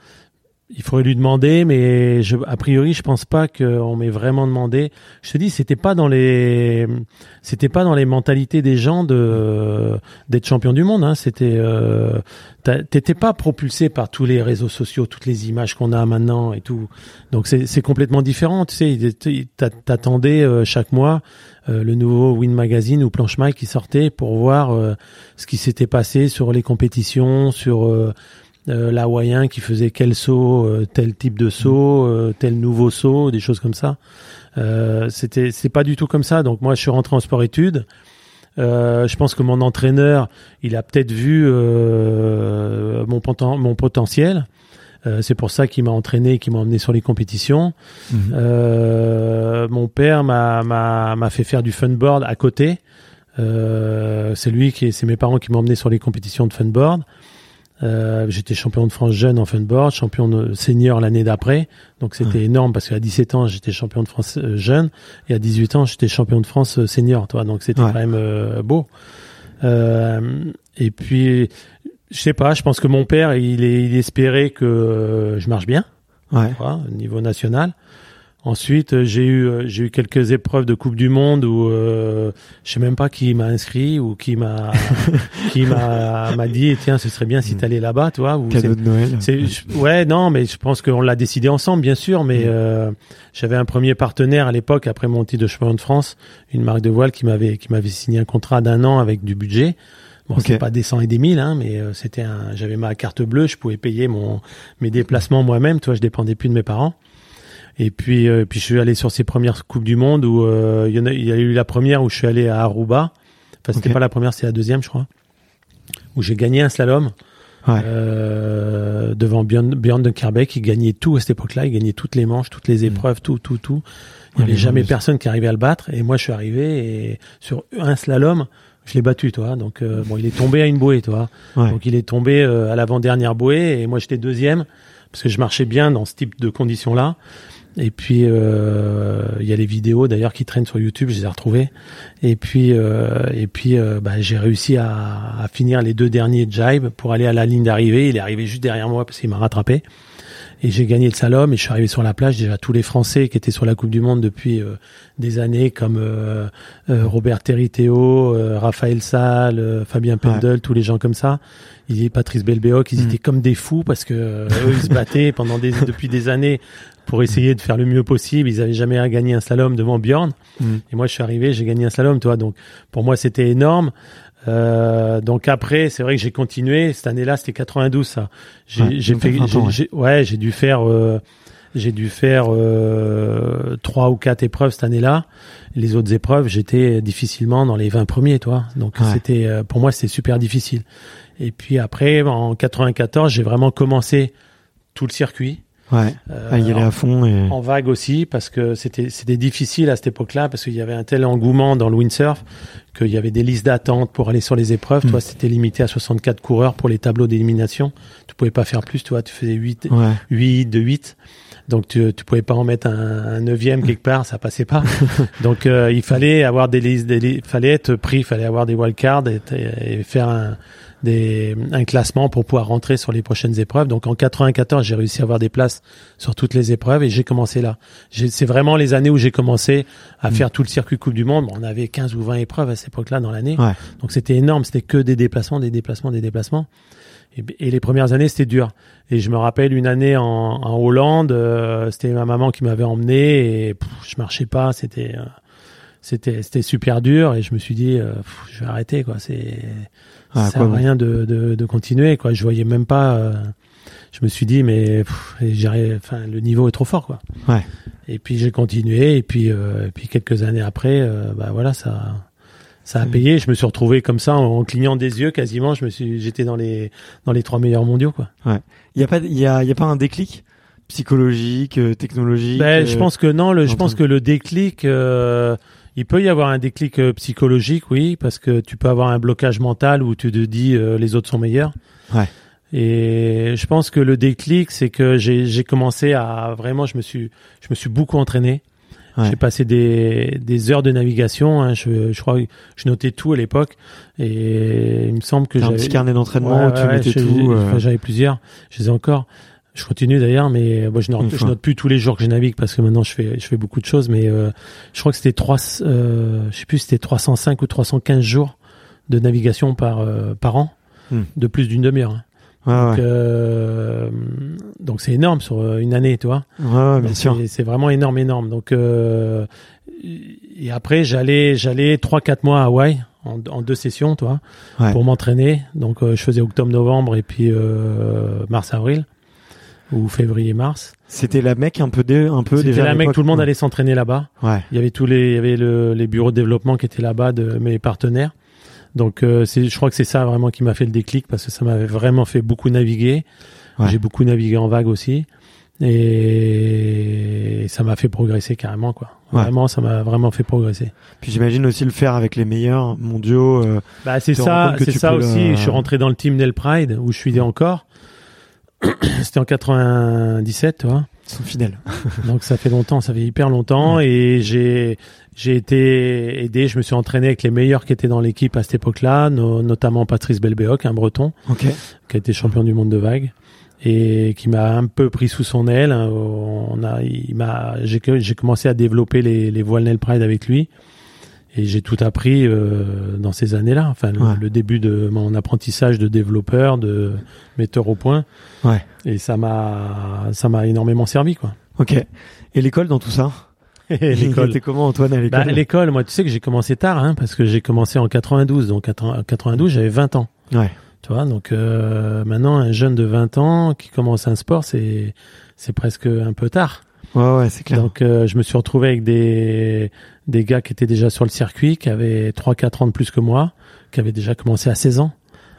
[0.73, 4.91] Il faudrait lui demander, mais je, a priori, je pense pas qu'on m'ait vraiment demandé.
[5.21, 6.87] Je te dis, c'était pas dans les,
[7.41, 9.97] c'était pas dans les mentalités des gens de
[10.29, 11.03] d'être champion du monde.
[11.03, 11.15] Hein.
[11.15, 12.19] C'était, euh,
[12.63, 16.61] t'étais pas propulsé par tous les réseaux sociaux, toutes les images qu'on a maintenant et
[16.61, 16.87] tout.
[17.31, 18.65] Donc c'est complètement différent.
[18.65, 21.21] Tu sais, t'attendais euh, chaque mois
[21.69, 24.95] euh, le nouveau Win Magazine ou Planche Mag qui sortait pour voir euh,
[25.37, 28.13] ce qui s'était passé sur les compétitions, sur
[28.69, 33.31] euh, l'hawaïen qui faisait quel saut, euh, tel type de saut, euh, tel nouveau saut,
[33.31, 33.97] des choses comme ça.
[34.57, 36.43] Euh, c'était c'est pas du tout comme ça.
[36.43, 37.85] Donc moi je suis rentré en sport études.
[38.59, 40.27] Euh, je pense que mon entraîneur,
[40.61, 44.45] il a peut-être vu euh, mon, poten- mon potentiel.
[45.07, 47.73] Euh, c'est pour ça qu'il m'a entraîné, qu'il m'a emmené sur les compétitions.
[48.11, 48.19] Mhm.
[48.33, 52.79] Euh, mon père m'a fait faire du funboard à côté.
[53.39, 57.03] Euh, c'est lui qui, c'est mes parents qui m'ont emmené sur les compétitions de funboard.
[57.83, 61.67] Euh, j'étais champion de France jeune en funboard, champion de senior l'année d'après.
[61.99, 64.89] Donc c'était énorme parce qu'à 17 ans j'étais champion de France euh, jeune
[65.29, 67.27] et à 18 ans j'étais champion de France euh, senior.
[67.27, 67.87] Toi, donc c'était Ouais.
[67.91, 68.85] quand même euh, beau.
[69.63, 71.49] Euh, et puis
[72.09, 75.65] je sais pas, je pense que mon père il, est, il espérait que je marche
[75.67, 75.85] bien
[76.31, 76.51] Ouais.
[76.59, 77.73] au niveau national.
[78.43, 82.31] Ensuite, euh, j'ai eu euh, j'ai eu quelques épreuves de Coupe du Monde où euh,
[82.63, 84.71] je sais même pas qui m'a inscrit ou qui m'a
[85.51, 88.09] qui m'a m'a dit tiens ce serait bien si t'allais là-bas,
[88.49, 89.09] c'est- Cadeau de Noël.
[89.45, 92.89] je- ouais non mais je pense qu'on l'a décidé ensemble bien sûr mais euh,
[93.31, 96.17] j'avais un premier partenaire à l'époque après mon titre de champion de France
[96.51, 99.35] une marque de voile qui m'avait qui m'avait signé un contrat d'un an avec du
[99.35, 99.75] budget
[100.29, 100.43] Bon, Ok.
[100.47, 103.21] c'est pas des 100 et des 1000, hein, mais euh, c'était un, j'avais ma carte
[103.21, 104.39] bleue, je pouvais payer mon,
[104.79, 106.93] mes déplacements moi-même, tu vois, je dépendais plus de mes parents.
[107.79, 110.85] Et puis, euh, puis je suis allé sur ces premières Coupes du Monde où euh,
[110.89, 112.61] il y en a, il y a eu la première où je suis allé à
[112.61, 113.11] Aruba.
[113.63, 113.93] Enfin, c'était Ok.
[113.93, 115.07] pas la première, c'est la deuxième, je crois.
[116.15, 117.11] Où j'ai gagné un slalom
[117.67, 117.79] Ouais.
[117.85, 121.67] euh, devant Björn, Björn de Kerbeck qui gagnait tout à cette époque-là.
[121.67, 123.83] Il gagnait toutes les manches, toutes les épreuves, tout, tout, tout.
[124.35, 125.89] Il n'y Ouais, avait jamais personne qui arrivait à le battre.
[125.93, 128.47] Et moi, je suis arrivé et sur un slalom,
[128.85, 129.55] je l'ai battu, toi.
[129.55, 131.29] Donc, euh, bon, il est tombé à une bouée, toi.
[131.55, 131.69] Ouais.
[131.69, 134.65] Donc, il est tombé euh, à l'avant-dernière bouée et moi, j'étais deuxième
[135.11, 137.15] parce que je marchais bien dans ce type de conditions-là.
[137.77, 141.23] Et puis euh, il y a les vidéos d'ailleurs qui traînent sur YouTube, je les
[141.23, 141.69] ai retrouvées.
[142.21, 144.89] Et puis euh, et puis euh, bah, j'ai réussi à,
[145.39, 148.09] à finir les deux derniers jibes pour aller à la ligne d'arrivée.
[148.09, 149.83] Il est arrivé juste derrière moi parce qu'il m'a rattrapé.
[150.63, 152.37] Et j'ai gagné le slalom et je suis arrivé sur la plage.
[152.37, 154.75] Déjà tous les Français qui étaient sur la Coupe du Monde depuis euh,
[155.17, 156.49] des années, comme euh,
[156.91, 161.39] euh, Robert Territeo, euh, Raphaël Salle, euh, Fabien Pendel, tous les gens comme ça.
[161.89, 163.07] Ils, Patrice Belbéoc, ils Mm.
[163.07, 166.61] étaient comme des fous parce que eux ils se battaient pendant des depuis des années
[167.05, 168.49] pour essayer de faire le mieux possible.
[168.49, 170.31] Ils avaient jamais gagné un slalom devant Bjorn.
[170.59, 170.65] Mm.
[170.91, 172.37] Et moi, je suis arrivé, j'ai gagné un slalom, toi.
[172.37, 172.55] Donc,
[172.91, 173.91] pour moi, c'était énorme.
[174.47, 176.93] Euh, donc après, c'est vrai que j'ai continué.
[176.93, 178.29] Cette année-là, c'était 92, ça.
[178.65, 179.71] J'ai Ouais, fait, t'as 20 j'ai- ans, ouais.
[179.71, 181.19] j'ai- ouais, dû faire, euh,
[181.75, 185.25] j'ai dû faire euh, trois ou quatre épreuves cette année-là.
[185.75, 188.63] Les autres épreuves, j'étais difficilement dans les 20 premiers, toi.
[188.75, 189.05] Donc Ouais.
[189.13, 190.81] c'était, euh, pour moi, c'était super difficile.
[191.39, 194.33] Et puis après, en 94, j'ai vraiment commencé
[194.95, 195.61] tout le circuit.
[195.91, 196.13] Ouais.
[196.29, 197.47] Euh, y aller en- à fond et.
[197.49, 200.93] en vague aussi parce que c'était c'était difficile à cette époque-là parce qu'il y avait
[200.93, 202.43] un tel engouement dans le windsurf
[202.97, 205.05] qu'il y avait des listes d'attente pour aller sur les épreuves.
[205.05, 205.09] Mm.
[205.11, 207.91] Toi, c'était limité à 64 coureurs pour les tableaux d'élimination.
[208.27, 210.11] Tu pouvais pas faire plus, tu vois, tu faisais 8 Ouais.
[210.29, 211.17] 8 de 8.
[211.69, 212.91] Donc tu tu pouvais pas en mettre un,
[213.35, 214.83] un neuvième quelque part, ça passait pas.
[215.43, 218.65] Donc euh, il fallait avoir des listes, des li- fallait être pris, il fallait avoir
[218.65, 219.39] des wildcards et,
[219.85, 220.57] et faire un
[221.03, 223.87] des, un classement pour pouvoir rentrer sur les prochaines épreuves.
[223.87, 225.81] Donc en 94, j'ai réussi à avoir des places
[226.17, 227.77] sur toutes les épreuves et j'ai commencé là.
[228.11, 229.85] C'est vraiment les années où j'ai commencé
[230.19, 230.33] à Mm.
[230.33, 231.47] faire tout le circuit Coupe du Monde.
[231.47, 233.55] Bon, on avait 15 ou 20 épreuves à cette époque-là dans l'année.
[233.57, 233.73] Ouais.
[234.01, 236.67] Donc c'était énorme, c'était que des déplacements, des déplacements, des déplacements.
[237.37, 238.71] Et, et les premières années, c'était dur.
[239.09, 242.83] Et je me rappelle une année en, en Hollande, euh, c'était ma maman qui m'avait
[242.83, 245.23] emmené et pff, je marchais pas, c'était euh,
[246.01, 249.15] c'était c'était super dur et je me suis dit euh, pff, je vais arrêter quoi,
[249.19, 249.59] c'est
[250.33, 252.33] Ah, ça sert à rien de, de, de continuer quoi.
[252.33, 253.33] Je voyais même pas euh,
[254.11, 255.35] je me suis dit mais pff,
[255.97, 257.19] enfin le niveau est trop fort quoi.
[257.47, 257.65] Ouais.
[258.07, 261.73] Et puis j'ai continué et puis euh, et puis quelques années après euh, bah voilà
[261.73, 262.15] ça
[262.83, 263.11] ça a Mm.
[263.11, 263.39] payé.
[263.39, 265.75] Je me suis retrouvé comme ça en, clignant des yeux quasiment.
[265.75, 266.91] Je me suis j'étais dans les
[267.25, 268.29] dans les trois meilleurs mondiaux quoi.
[268.95, 270.43] Il y a pas, il y a, il y a pas un déclic
[270.91, 272.59] psychologique, euh, technologique.
[272.59, 273.53] Ben, euh, je pense que non.
[273.53, 275.55] Le, je pense que le déclic, euh,
[275.95, 279.19] il peut y avoir un déclic euh, psychologique, oui, parce que tu peux avoir un
[279.19, 281.73] blocage mental où tu te dis euh, les autres sont meilleurs.
[282.13, 282.27] Ouais.
[282.73, 287.01] Et je pense que le déclic, c'est que j'ai j'ai commencé à vraiment, je me
[287.01, 288.61] suis, je me suis beaucoup entraîné.
[289.17, 289.25] Ouais.
[289.29, 291.61] J'ai passé des, des heures de navigation.
[291.61, 291.73] hein.
[291.73, 292.37] Je, je crois
[292.77, 293.75] je notais tout à l'époque.
[294.19, 297.97] Et il me semble que T'as un j'avais petit carnet d'entraînement Ouais, ouais, euh, J'avais
[297.97, 298.39] plusieurs.
[298.69, 299.25] Je les ai encore.
[299.73, 302.29] Je continue d'ailleurs, mais moi, je, note, je note plus tous les jours que je
[302.29, 304.09] navigue parce que maintenant je fais je fais beaucoup de choses.
[304.09, 304.49] Mais euh,
[304.93, 308.57] je crois que c'était trois, euh, je sais plus, c'était 305 ou 315 jours
[309.09, 310.71] de navigation par euh, par an,
[311.09, 311.23] Hmm.
[311.37, 312.11] de plus d'une demi-heure.
[312.11, 312.23] hein.
[312.89, 313.03] Donc ouais.
[313.03, 314.09] euh,
[314.79, 316.45] donc c'est énorme sur euh, une année, tu vois.
[316.59, 317.37] Bien sûr.
[317.47, 318.49] c'est- vraiment énorme, énorme.
[318.49, 319.45] Donc euh,
[320.03, 324.39] et après j'allais j'allais trois quatre mois à Hawaï en, en deux sessions, toi,
[324.79, 324.91] Ouais.
[324.91, 325.61] pour m'entraîner.
[325.75, 329.05] Donc euh, je faisais octobre-novembre et puis euh, mars-avril
[329.91, 330.93] ou février-mars.
[331.07, 332.83] C'était la mec un peu, dé, un peu C'était déjà.
[332.83, 334.29] à la mec, tout le monde allait s'entraîner là-bas.
[334.41, 334.61] Ouais.
[334.71, 337.01] Il y avait tous les, il y avait le, les bureaux de développement qui étaient
[337.01, 338.31] là-bas de mes partenaires.
[338.95, 341.45] Donc euh, c'est, je crois que c'est ça vraiment qui m'a fait le déclic parce
[341.45, 343.25] que ça m'avait vraiment fait beaucoup naviguer.
[343.79, 343.87] Ouais.
[343.89, 345.25] J'ai beaucoup navigué en vague aussi
[346.31, 349.11] et ça m'a fait progresser carrément quoi.
[349.33, 349.41] Ouais.
[349.43, 350.91] Vraiment, ça m'a vraiment fait progresser.
[351.21, 353.63] Puis j'imagine aussi le faire avec les meilleurs mondiaux.
[353.65, 355.51] euh, Bah c'est ça, c'est ça le- aussi.
[355.51, 357.85] Je suis rentré dans le team Nel Pride où je suis encore.
[359.23, 361.05] C'était en 97, tu vois.
[361.27, 361.77] ils sont fidèles.
[362.27, 364.97] Donc ça fait longtemps, ça fait hyper longtemps et j'ai
[365.35, 368.63] j'ai été aidé, je me suis entraîné avec les meilleurs qui étaient dans l'équipe à
[368.63, 371.65] cette époque-là, no- notamment Patrice Belbéoc, un breton Ok.
[372.09, 373.31] qui a été champion du monde de vague
[373.83, 375.91] et qui m'a un peu pris sous son aile.
[375.93, 380.47] On a il m'a j'ai j'ai commencé à développer les les voiles Nel Pride avec
[380.47, 380.69] lui
[381.55, 384.33] et j'ai tout appris euh, dans ces années-là, enfin le, Ouais.
[384.39, 387.13] le début de mon apprentissage de développeur, de
[387.57, 388.25] metteur au point
[388.63, 388.83] Ouais.
[389.05, 391.53] et ça m'a ça m'a énormément servi quoi.
[391.79, 391.93] Ok.
[392.53, 393.31] Et l'école dans tout ça
[393.89, 394.57] l'école.
[394.61, 397.35] comment Antoine à Bah, l'école l'école, moi, tu sais que j'ai commencé tard, hein, parce
[397.35, 398.69] que j'ai commencé en 92.
[398.69, 400.27] Donc, en 92, j'avais 20 ans.
[400.53, 400.71] Ouais.
[401.01, 405.13] Tu vois, donc euh, maintenant, un jeune de 20 ans qui commence un sport, c'est
[405.57, 406.83] c'est presque un peu tard.
[407.15, 407.81] Ouais, ouais, c'est clair.
[407.81, 409.91] Donc, euh, je me suis retrouvé avec des
[410.27, 413.19] des gars qui étaient déjà sur le circuit, qui avaient 3-4 ans de plus que
[413.19, 413.53] moi,
[413.91, 415.11] qui avaient déjà commencé à 16 ans.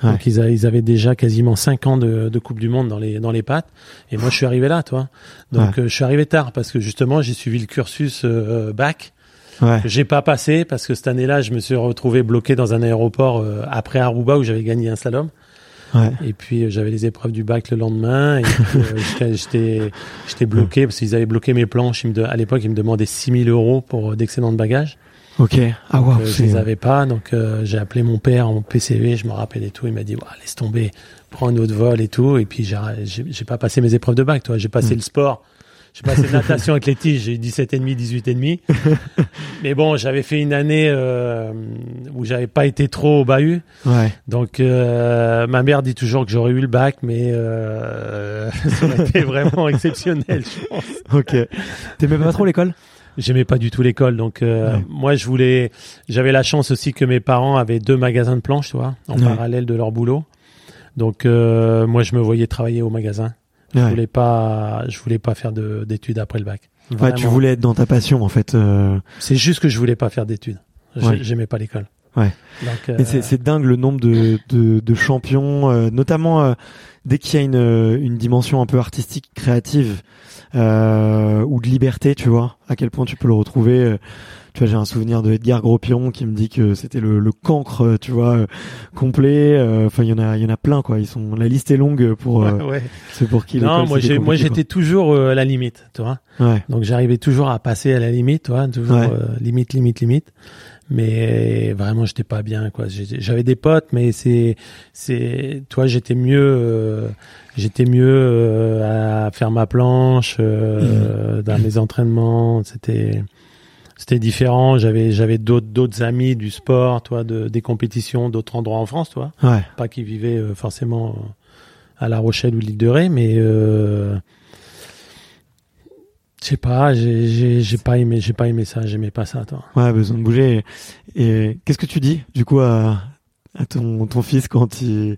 [0.02, 0.10] Ouais.
[0.12, 2.98] Donc ils, a- ils avaient déjà quasiment 5 ans de, de Coupe du Monde dans
[2.98, 3.68] les dans les pattes.
[4.10, 5.08] Et moi, je suis arrivé là, toi.
[5.52, 9.12] Donc, euh, je suis arrivé tard parce que justement, j'ai suivi le cursus euh, bac
[9.60, 9.80] ouais.
[9.82, 12.82] que j'ai pas passé parce que cette année-là, je me suis retrouvé bloqué dans un
[12.82, 15.28] aéroport euh, après Aruba où j'avais gagné un slalom.
[15.94, 16.10] Ouais.
[16.24, 18.38] Et puis euh, j'avais les épreuves du bac le lendemain.
[18.38, 19.90] Et puis, euh, j'étais-
[20.28, 22.04] j'étais bloqué parce qu'ils avaient bloqué mes planches.
[22.04, 24.96] Ils me de- à l'époque, ils me demandaient 6000 euros pour euh, d'excédent de bagages.
[25.38, 25.58] Ok.
[25.90, 27.06] Ah Donc, wow, euh, je les avais pas.
[27.06, 29.16] Donc euh, j'ai appelé mon père en PCV.
[29.16, 29.86] Je me rappelle et tout.
[29.86, 30.90] Il m'a dit Ouah, laisse tomber,
[31.30, 32.36] prends un autre vol et tout.
[32.38, 34.42] Et puis j'ai j'ai j'ai pas passé mes épreuves de bac.
[34.42, 35.42] Toi, j'ai passé le sport.
[35.94, 38.60] J'ai passé natation athlétique, j'ai eu 17 et demi, 18 et demi.
[39.62, 41.52] Mais bon, j'avais fait une année euh,
[42.14, 43.60] où j'avais pas été trop au bahut.
[43.84, 44.10] Ouais.
[44.26, 49.06] Donc euh, ma mère dit toujours que j'aurais eu le bac, mais euh, ça aurait
[49.06, 50.84] été vraiment exceptionnel, je pense.
[51.12, 51.36] Ok.
[51.98, 52.72] T'aimais pas trop l'école?
[53.18, 54.84] J'aimais pas du tout l'école, donc euh, Ouais.
[54.88, 55.70] moi je voulais.
[56.08, 59.18] J'avais la chance aussi que mes parents avaient deux magasins de planches, tu vois, en
[59.18, 59.24] Ouais.
[59.24, 60.24] parallèle de leur boulot.
[60.96, 63.34] Donc euh, moi je me voyais travailler au magasin.
[63.74, 66.70] Je voulais pas, je voulais pas faire de- d'études après le bac.
[67.00, 68.54] Ouais, tu voulais être dans ta passion en fait.
[68.54, 70.58] euh, C'est juste que je voulais pas faire d'études.
[70.96, 71.18] J'ai- Ouais.
[71.22, 71.86] J'aimais pas l'école.
[72.16, 72.32] Ouais.
[73.04, 76.52] C'est euh, dingue le nombre de, de, de champions, euh, notamment euh,
[77.06, 80.02] dès qu'il y a une, euh, une dimension un peu artistique, créative
[80.54, 83.96] euh, ou de liberté, tu vois, à quel point tu peux le retrouver.
[84.54, 87.32] Tu vois, j'ai un souvenir de Edgar Gros-Piron qui me dit que c'était le, le
[87.32, 88.46] cancre, euh, tu vois, euh,
[88.94, 89.56] complet.
[89.58, 90.98] euh, Enfin, il y en a, il y en a plein, quoi.
[90.98, 92.82] Ils sont, la liste est longue pour euh, ouais.
[93.12, 93.58] ceux pour qui.
[93.60, 96.18] Non, moi j'ai, moi j'étais toujours à la limite, tu vois.
[96.40, 96.62] Ouais.
[96.68, 99.08] Donc j'arrivais toujours à passer à la limite, tu vois, toujours Ouais.
[99.40, 100.32] limite, limite, limite.
[100.90, 102.84] Mais vraiment, j'étais pas bien, quoi.
[102.88, 104.56] J'avais des potes, mais c'est,
[104.92, 107.08] c'est, toi, j'étais mieux, euh,
[107.56, 112.62] j'étais mieux euh, à faire ma planche, euh, dans mes entraînements.
[112.64, 113.24] C'était,
[114.02, 114.78] c'était différent.
[114.78, 119.10] J'avais, j'avais d'autres, d'autres amis du sport, toi, de, des compétitions, d'autres endroits en France,
[119.10, 119.62] toi Ouais.
[119.76, 124.16] pas qui vivaient euh, forcément euh, à La Rochelle ou l'île de Ré, mais euh,
[126.42, 129.44] je sais pas, j'ai j'ai j'ai pas aimé, j'ai pas aimé ça, j'aimais pas ça,
[129.44, 129.64] toi.
[129.76, 130.64] Ouais, besoin de bouger.
[131.14, 133.02] Et, et qu'est-ce que tu dis, du coup, à,
[133.56, 135.16] à ton, ton fils quand il.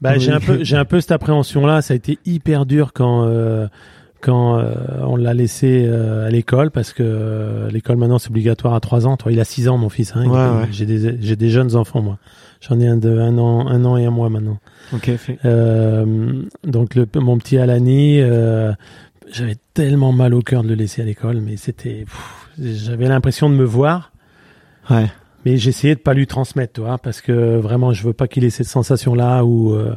[0.00, 0.20] Bah, Oui.
[0.20, 1.82] j'ai un peu, j'ai un peu cette appréhension-là.
[1.82, 3.66] Ça a été hyper dur quand euh,
[4.24, 8.74] quand euh, on l'a laissé euh, à l'école parce que euh, l'école maintenant c'est obligatoire
[8.74, 9.16] à 3 ans.
[9.16, 10.12] Toi, il a 6 ans, mon fils.
[10.16, 10.68] Hein, Ouais, ouais.
[10.72, 12.18] J'ai des j'ai des jeunes enfants moi.
[12.60, 14.58] J'en ai un de un an, un an et un mois maintenant.
[14.94, 15.38] Ok, fait.
[16.64, 18.20] Donc le, mon petit Alani,
[19.32, 22.04] j'avais tellement mal au cœur de le laisser à l'école, mais c'était,
[22.60, 24.12] j'avais l'impression de me voir,
[24.90, 25.06] Ouais.
[25.44, 28.44] mais j'essayais de pas lui transmettre, tu vois, parce que vraiment je veux pas qu'il
[28.44, 29.94] ait cette sensation-là ou euh,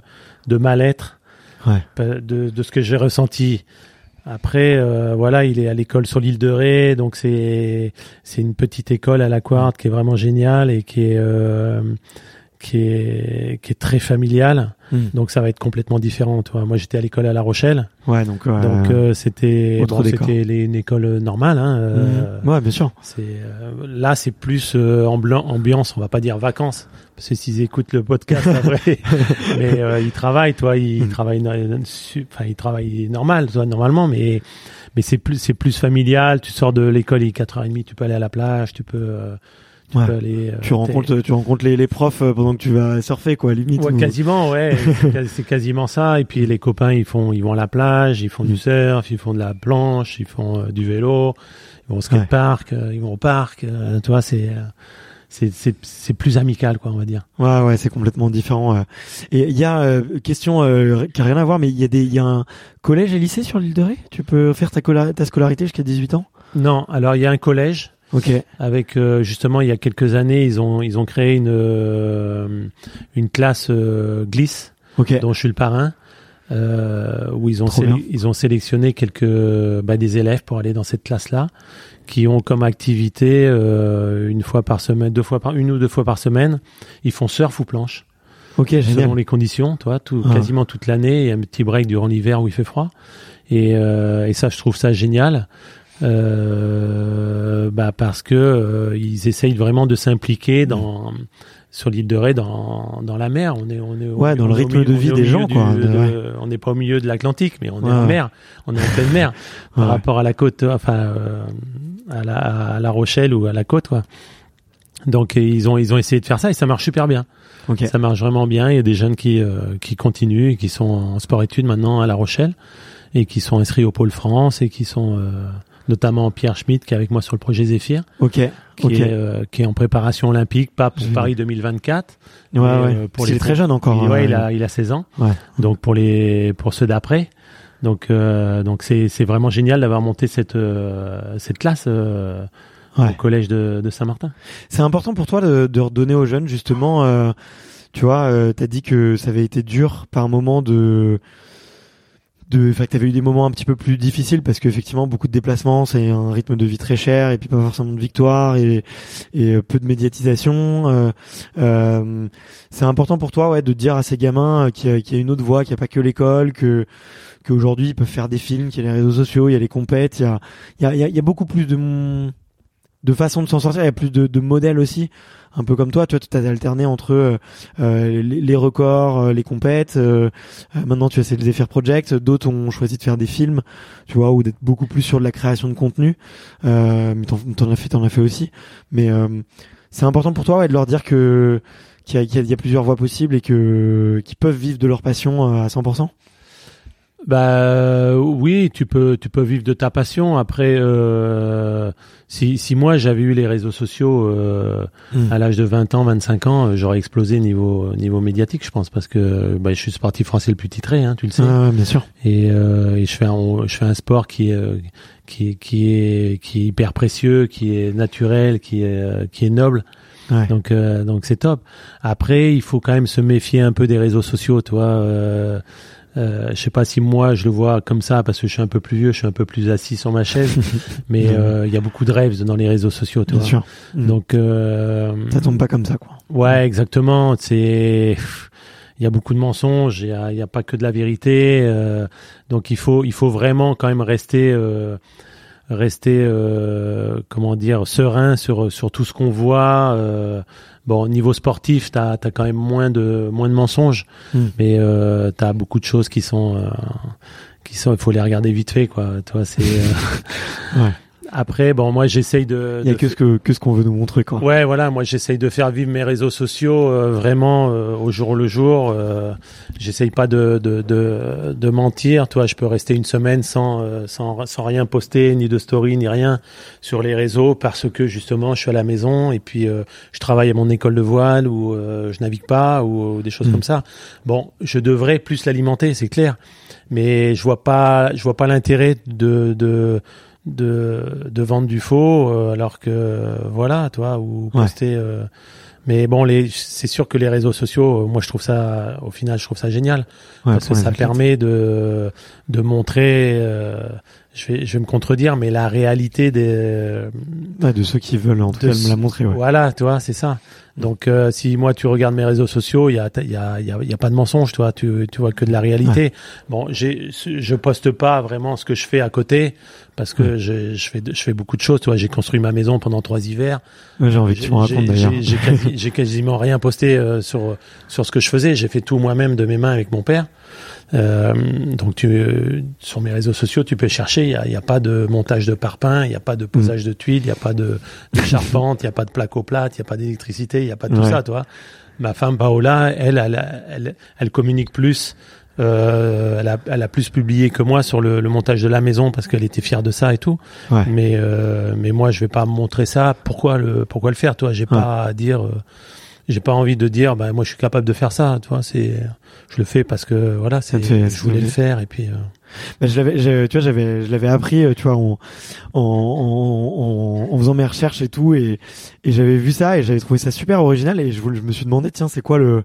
[0.47, 1.19] de mal-être
[1.65, 1.83] Ouais.
[1.95, 3.65] pa- de, de ce que j'ai ressenti.
[4.29, 8.55] Après, euh, voilà, il est à l'école sur l'île de Ré, donc c'est c'est une
[8.55, 11.81] petite école à la Quarte qui est vraiment géniale et qui est euh,
[12.59, 14.73] qui est qui est très familiale.
[14.91, 15.07] Hmm.
[15.13, 16.41] Donc ça va être complètement différent.
[16.43, 18.47] Toi, moi j'étais à l'école à La Rochelle, Ouais, donc.
[18.47, 21.57] euh, donc euh, c'était bon, c'était une école normale.
[21.57, 22.49] Hein, euh, mhm.
[22.49, 22.91] Ouais, bien sûr.
[23.01, 27.61] C'est euh, là c'est plus euh, ambiance, on va pas dire vacances, parce que s'ils
[27.61, 28.99] écoutent le podcast après,
[29.57, 31.09] mais euh, ils travaillent, toi, ils Mm.
[31.09, 34.41] travaillent, enfin ils travaillent normal, toi, normalement, mais
[34.95, 36.39] mais c'est plus c'est plus familial.
[36.39, 38.97] Tu sors de l'école, il est 4h30, tu peux aller à la plage, tu peux
[38.97, 39.35] euh,
[39.91, 40.05] tu Ouais.
[40.05, 40.49] peux aller.
[40.49, 43.53] euh, Tu rencontres, tu rencontres les, les profs euh, pendant que tu vas surfer, quoi,
[43.53, 43.83] limite.
[43.83, 46.19] Ouais, ou- quasiment, ouais, c'est quasi- c'est quasiment ça.
[46.19, 48.47] Et puis les copains, ils font, ils vont à la plage, ils font Mm.
[48.47, 51.33] du surf, ils font de la planche, ils font euh, du vélo,
[51.87, 53.63] ils vont au skatepark, euh, ils vont au parc.
[53.63, 54.63] euh, tu vois, c'est, euh,
[55.29, 57.27] c'est, plus amical, quoi, on va dire.
[57.39, 58.83] Ouais, ouais, c'est complètement différent.
[59.31, 61.83] Et il y a euh, question euh, qui a rien à voir, mais il y
[61.83, 62.45] a des, il y a un
[62.81, 63.97] collège et lycée sur l'île de Ré?
[64.11, 66.25] Tu peux faire ta scolarité jusqu'à 18 ans?
[66.55, 68.31] Non, alors il y a un collège Ok.
[68.59, 72.67] avec euh, justement il y a quelques années, ils ont, ils ont créé une, euh,
[73.15, 74.73] une classe euh, glisse.
[74.97, 75.19] Ok.
[75.19, 75.93] dont je suis le parrain,
[76.51, 77.67] euh, où ils ont,
[78.09, 79.29] ils ont sélectionné quelques
[79.83, 81.47] bah, des élèves pour aller dans cette classe-là,
[82.07, 85.87] qui ont comme activité euh, une fois par semaine, deux fois par une ou deux
[85.89, 86.59] fois par semaine,
[87.03, 88.05] ils font surf ou planche
[88.57, 89.15] Ok, selon génial.
[89.17, 90.33] les conditions, toi, tout, Ah.
[90.33, 92.89] quasiment toute l'année, il y a un petit break durant l'hiver où il fait froid,
[93.51, 95.47] et, euh, et ça je trouve ça génial.
[96.03, 101.11] Euh, bah parce que euh, ils essayent vraiment de s'impliquer dans
[101.71, 104.47] sur l'île de Ré dans, dans la mer on est on est au- Ouais, dans
[104.47, 106.13] le rythme de vie des gens, quoi, de- de- ouais.
[106.39, 108.29] on n'est pas au milieu de l'Atlantique mais on est en mer
[108.67, 109.33] on est en pleine mer
[109.75, 111.43] par rapport à la côte enfin euh,
[112.09, 114.03] à la, à la Rochelle ou à la côte, quoi.
[115.07, 117.25] Donc ils ont ils ont essayé de faire ça et ça marche super bien.
[117.87, 118.69] Ça marche vraiment bien.
[118.71, 121.99] Il y a des jeunes qui euh, qui continuent, et qui sont en sport-études maintenant
[121.99, 122.53] à La Rochelle
[123.13, 125.31] et qui sont inscrits au pôle France et qui sont euh,
[125.89, 128.39] notamment Pierre Schmidt qui est avec moi sur le projet Zéphyr, Ok.
[128.75, 131.13] qui est euh, qui est en préparation olympique, pas pour Génial.
[131.15, 132.17] Paris 2024.
[132.53, 132.67] Ouais, mais, ouais.
[132.95, 134.03] euh, Parce les qu'il est très jeune encore.
[134.03, 135.05] Il, ouais, hein, il a il a 16 ans.
[135.19, 135.31] Ouais.
[135.59, 137.29] Donc pour les pour ceux d'après.
[137.83, 142.45] Donc euh, donc c'est c'est vraiment génial d'avoir monté cette euh, cette classe euh,
[142.97, 143.11] Ouais.
[143.11, 144.31] au collège de, de Saint-Martin.
[144.69, 147.03] C'est important pour toi de, de redonner aux jeunes justement.
[147.05, 147.31] euh,
[147.93, 151.19] tu vois, euh, t'as dit que ça avait été dur par moment de
[152.49, 155.27] de enfin que t'avais eu des moments un petit peu plus difficiles parce qu'effectivement beaucoup
[155.27, 158.55] de déplacements c'est un rythme de vie très cher et puis pas forcément de victoire
[158.55, 158.85] et
[159.33, 160.87] et euh, peu de médiatisation.
[160.87, 161.11] Euh,
[161.57, 162.27] euh,
[162.69, 165.43] c'est important pour toi ouais de dire à ces gamins qu'il y, a- une autre
[165.43, 166.85] voie qu'il n'y a pas que l'école que
[167.45, 169.59] qu'aujourd'hui ils peuvent faire des films qu'il y a les réseaux sociaux il y a
[169.59, 170.23] les compètes il
[170.79, 172.31] y a- il y a beaucoup plus de
[173.03, 175.09] de façons de s'en sortir il y a plus de, de modèles aussi
[175.57, 177.37] un peu comme toi, tu vois, tu as alterné entre euh,
[177.79, 179.97] euh, les, les records, euh, les compètes.
[180.75, 182.13] maintenant, tu as le Zephyr Project.
[182.13, 183.61] D'autres ont choisi de faire des films,
[184.05, 186.15] tu vois, ou d'être beaucoup plus sur de la création de contenu.
[186.63, 188.51] Mais t'en, as fait, t'en as fait aussi.
[188.91, 189.09] Mais
[189.89, 191.61] c'est important pour toi ouais, de leur dire que
[192.05, 195.01] qu'il y a, y a- plusieurs voies possibles et que qu'ils peuvent vivre de leur
[195.01, 196.09] passion à 100%.
[197.27, 200.37] Bah euh, oui, tu peux tu peux vivre de ta passion.
[200.37, 201.91] Après, euh,
[202.29, 205.31] si si moi j'avais eu les réseaux sociaux euh, Mm.
[205.31, 208.89] à l'âge de 20 ans, 25 ans, euh, j'aurais explosé niveau niveau médiatique, je pense,
[208.89, 211.43] parce que bah, je suis sportif français le plus titré, hein, tu le sais.
[211.45, 212.05] Ah, bien sûr.
[212.23, 214.57] Et, euh, et je fais un je fais un sport qui est
[215.25, 219.49] qui qui est qui est hyper précieux, qui est naturel, qui est euh, qui est
[219.49, 219.83] noble.
[220.31, 220.47] Ouais.
[220.47, 221.61] Donc euh, donc c'est top.
[222.01, 224.83] Après, il faut quand même se méfier un peu des réseaux sociaux, toi.
[224.83, 225.59] Euh,
[226.17, 228.61] euh, je sais pas si moi je le vois comme ça parce que je suis
[228.61, 230.57] un peu plus vieux, je suis un peu plus assis sur ma chaise,
[231.09, 233.47] mais euh, il y a beaucoup de rêves dans les réseaux sociaux, tu Bien vois.
[233.47, 233.65] sûr.
[233.93, 234.07] Mm.
[234.07, 236.17] Donc euh, ça tombe pas comme ça, quoi.
[236.29, 237.35] ouais, exactement.
[237.39, 238.17] C'est
[238.99, 240.91] il y a beaucoup de mensonges, il y a, y a pas que de la
[240.91, 241.61] vérité.
[241.63, 242.07] euh,
[242.49, 244.97] donc il faut il faut vraiment quand même rester euh,
[245.69, 249.95] rester euh, comment dire serein sur sur tout ce qu'on voit.
[250.87, 254.45] Bon, au niveau sportif, t'as as quand même moins de moins de mensonges, Mm.
[254.57, 256.69] mais euh, t'as beaucoup de choses qui sont euh,
[257.63, 259.21] qui sont il faut les regarder vite fait quoi.
[259.25, 259.83] Toi c'est euh,
[260.77, 260.91] Ouais.
[261.39, 263.73] Après bon moi j'essaye de Il y a de que ce que que ce qu'on
[263.73, 264.43] veut nous montrer, quoi.
[264.43, 268.35] Ouais, voilà, moi j'essaye de faire vivre mes réseaux sociaux euh, vraiment euh, au jour
[268.35, 268.91] le jour.
[268.95, 269.33] Euh,
[269.79, 272.27] j'essaye pas de, de, de, de mentir.
[272.27, 275.95] Toi, je peux rester une semaine sans, euh, sans, sans rien poster, ni de story,
[275.97, 276.39] ni rien
[276.81, 280.19] sur les réseaux parce que justement je suis à la maison et puis euh, je
[280.19, 283.47] travaille à mon école de voile ou euh, je navigue pas ou, ou des choses
[283.47, 283.51] Mm.
[283.51, 283.83] comme ça.
[284.25, 286.35] Bon, je devrais plus l'alimenter, c'est clair,
[286.89, 290.01] mais je vois pas, je vois pas l'intérêt de, de
[290.47, 295.23] de, de vendre du faux euh, alors que euh, voilà toi ou poster euh,
[295.85, 299.11] mais bon les c'est sûr que les réseaux sociaux euh, moi je trouve ça au
[299.11, 300.05] final je trouve ça génial
[300.45, 302.11] Ouais, parce que ça permet de
[302.47, 303.89] de montrer euh,
[304.33, 307.05] je vais je vais me contredire mais la réalité des
[307.61, 309.33] Ouais, de ceux qui veulent en tout cas me la montrer, ouais.
[309.33, 310.39] voilà, tu vois, c'est ça.
[310.77, 313.59] Donc, euh, si moi tu regardes mes réseaux sociaux, il y a, il y a,
[313.59, 314.71] il y a, il y a pas de mensonge, toi.
[314.71, 316.13] Tu, tu vois que de la réalité.
[316.49, 319.55] Bon, j'ai, je poste pas vraiment ce que je fais à côté
[319.95, 321.81] parce que je, je fais, je fais beaucoup de choses.
[321.81, 323.59] Tu vois, j'ai construit ma maison pendant trois hivers.
[323.99, 325.11] Ouais, J'ai envie que tu me racontes d'ailleurs.
[325.13, 328.53] J'ai j'ai quasi- j'ai quasiment rien posté euh, sur sur ce que je faisais.
[328.55, 330.27] J'ai fait tout moi-même de mes mains avec mon père.
[330.93, 331.33] Euh,
[331.75, 334.23] donc tu euh, sur mes réseaux sociaux, tu peux chercher.
[334.23, 336.85] Il y a, a pas de montage de parpaing, il y a pas de posage
[336.85, 337.79] de tuiles, il y a pas de,
[338.13, 340.67] de charpente, il y a pas de placo plate, il y a pas d'électricité, il
[340.67, 341.09] y a pas de tout Ouais.
[341.11, 341.43] ça, toi.
[341.99, 345.15] Ma femme Paola, elle, elle, elle, elle communique plus.
[345.59, 348.79] Euh, elle, a, elle a plus publié que moi sur le, le montage de la
[348.79, 350.39] maison parce qu'elle était fière de ça et tout.
[350.69, 350.83] Ouais.
[350.87, 353.15] Mais euh, mais moi je vais pas montrer ça.
[353.23, 354.53] Pourquoi le pourquoi le faire toi?
[354.53, 355.43] J'ai pas à dire.
[355.43, 355.55] euh,
[356.27, 357.15] j'ai pas envie de dire.
[357.15, 358.39] Bah moi je suis capable de faire ça.
[358.41, 359.03] Tu vois c'est
[359.49, 360.77] je le fais parce que voilà c'est
[361.09, 362.07] je voulais le faire et puis.
[362.07, 362.15] euh,
[362.81, 365.19] Bah, je l'avais, tu vois, j'avais, je l'avais appris, euh, tu vois, en,
[365.73, 368.59] en, en, en- faisant mes recherches et tout, et,
[369.03, 371.51] et j'avais vu ça et j'avais trouvé ça super original et je, voulais- je me
[371.51, 372.63] suis demandé, tiens, c'est quoi le,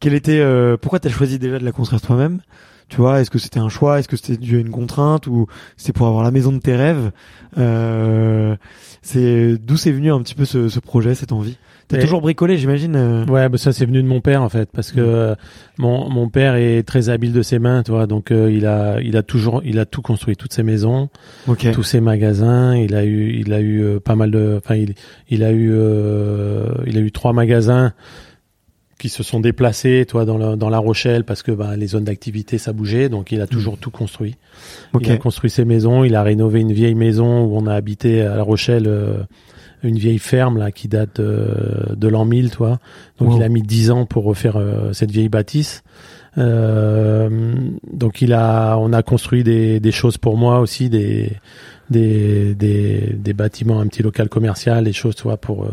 [0.00, 2.40] quel était, euh, pourquoi t'as choisi déjà de la construire toi-même
[2.88, 5.46] Tu vois, est-ce que c'était un choix Est-ce que c'était dû à une contrainte ou
[5.78, 7.10] c'est pour avoir la maison de tes rêves
[7.58, 8.54] euh,
[9.02, 11.56] C'est d'où c'est venu un petit peu ce, ce projet, cette envie?
[11.90, 12.94] T'as toujours bricolé, j'imagine.
[12.96, 15.34] euh, Ouais, bah ça c'est venu de mon père en fait, parce que euh,
[15.78, 19.00] mon mon père est très habile de ses mains, tu vois, donc euh, il a
[19.02, 21.08] il a toujours il a tout construit, toutes ses maisons,
[21.48, 21.70] Ok.
[21.72, 24.94] tous ses magasins, il a eu il a eu euh, pas mal de, enfin il
[25.28, 27.92] il a eu euh, il a eu trois magasins
[28.98, 32.04] qui se sont déplacés, toi, dans, la, dans La Rochelle, parce que bah, les zones
[32.04, 33.08] d'activité, ça bougeait.
[33.08, 34.36] Donc, il a toujours tout construit.
[34.92, 35.04] Ok.
[35.06, 36.04] Il a construit ses maisons.
[36.04, 39.22] Il a rénové une vieille maison où on a habité à La Rochelle, euh,
[39.82, 42.78] une vieille ferme là qui date de, de l'an 1000, toi.
[43.18, 43.36] Donc, Wow.
[43.38, 45.82] il a mis 10 ans pour refaire euh, cette vieille bâtisse.
[46.38, 47.28] Euh,
[47.92, 51.32] donc, il a, on a construit des, des choses pour moi aussi, des,
[51.90, 55.70] des, des, des bâtiments, un petit local commercial, des choses, tu vois, pour euh,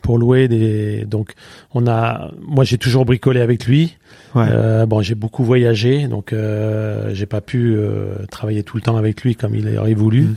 [0.00, 1.32] pour louer des donc
[1.74, 3.96] on a moi j'ai toujours bricolé avec lui
[4.36, 4.46] Ouais.
[4.48, 8.96] euh, bon j'ai beaucoup voyagé donc euh, j'ai pas pu euh, travailler tout le temps
[8.96, 10.36] avec lui comme il aurait voulu Mm.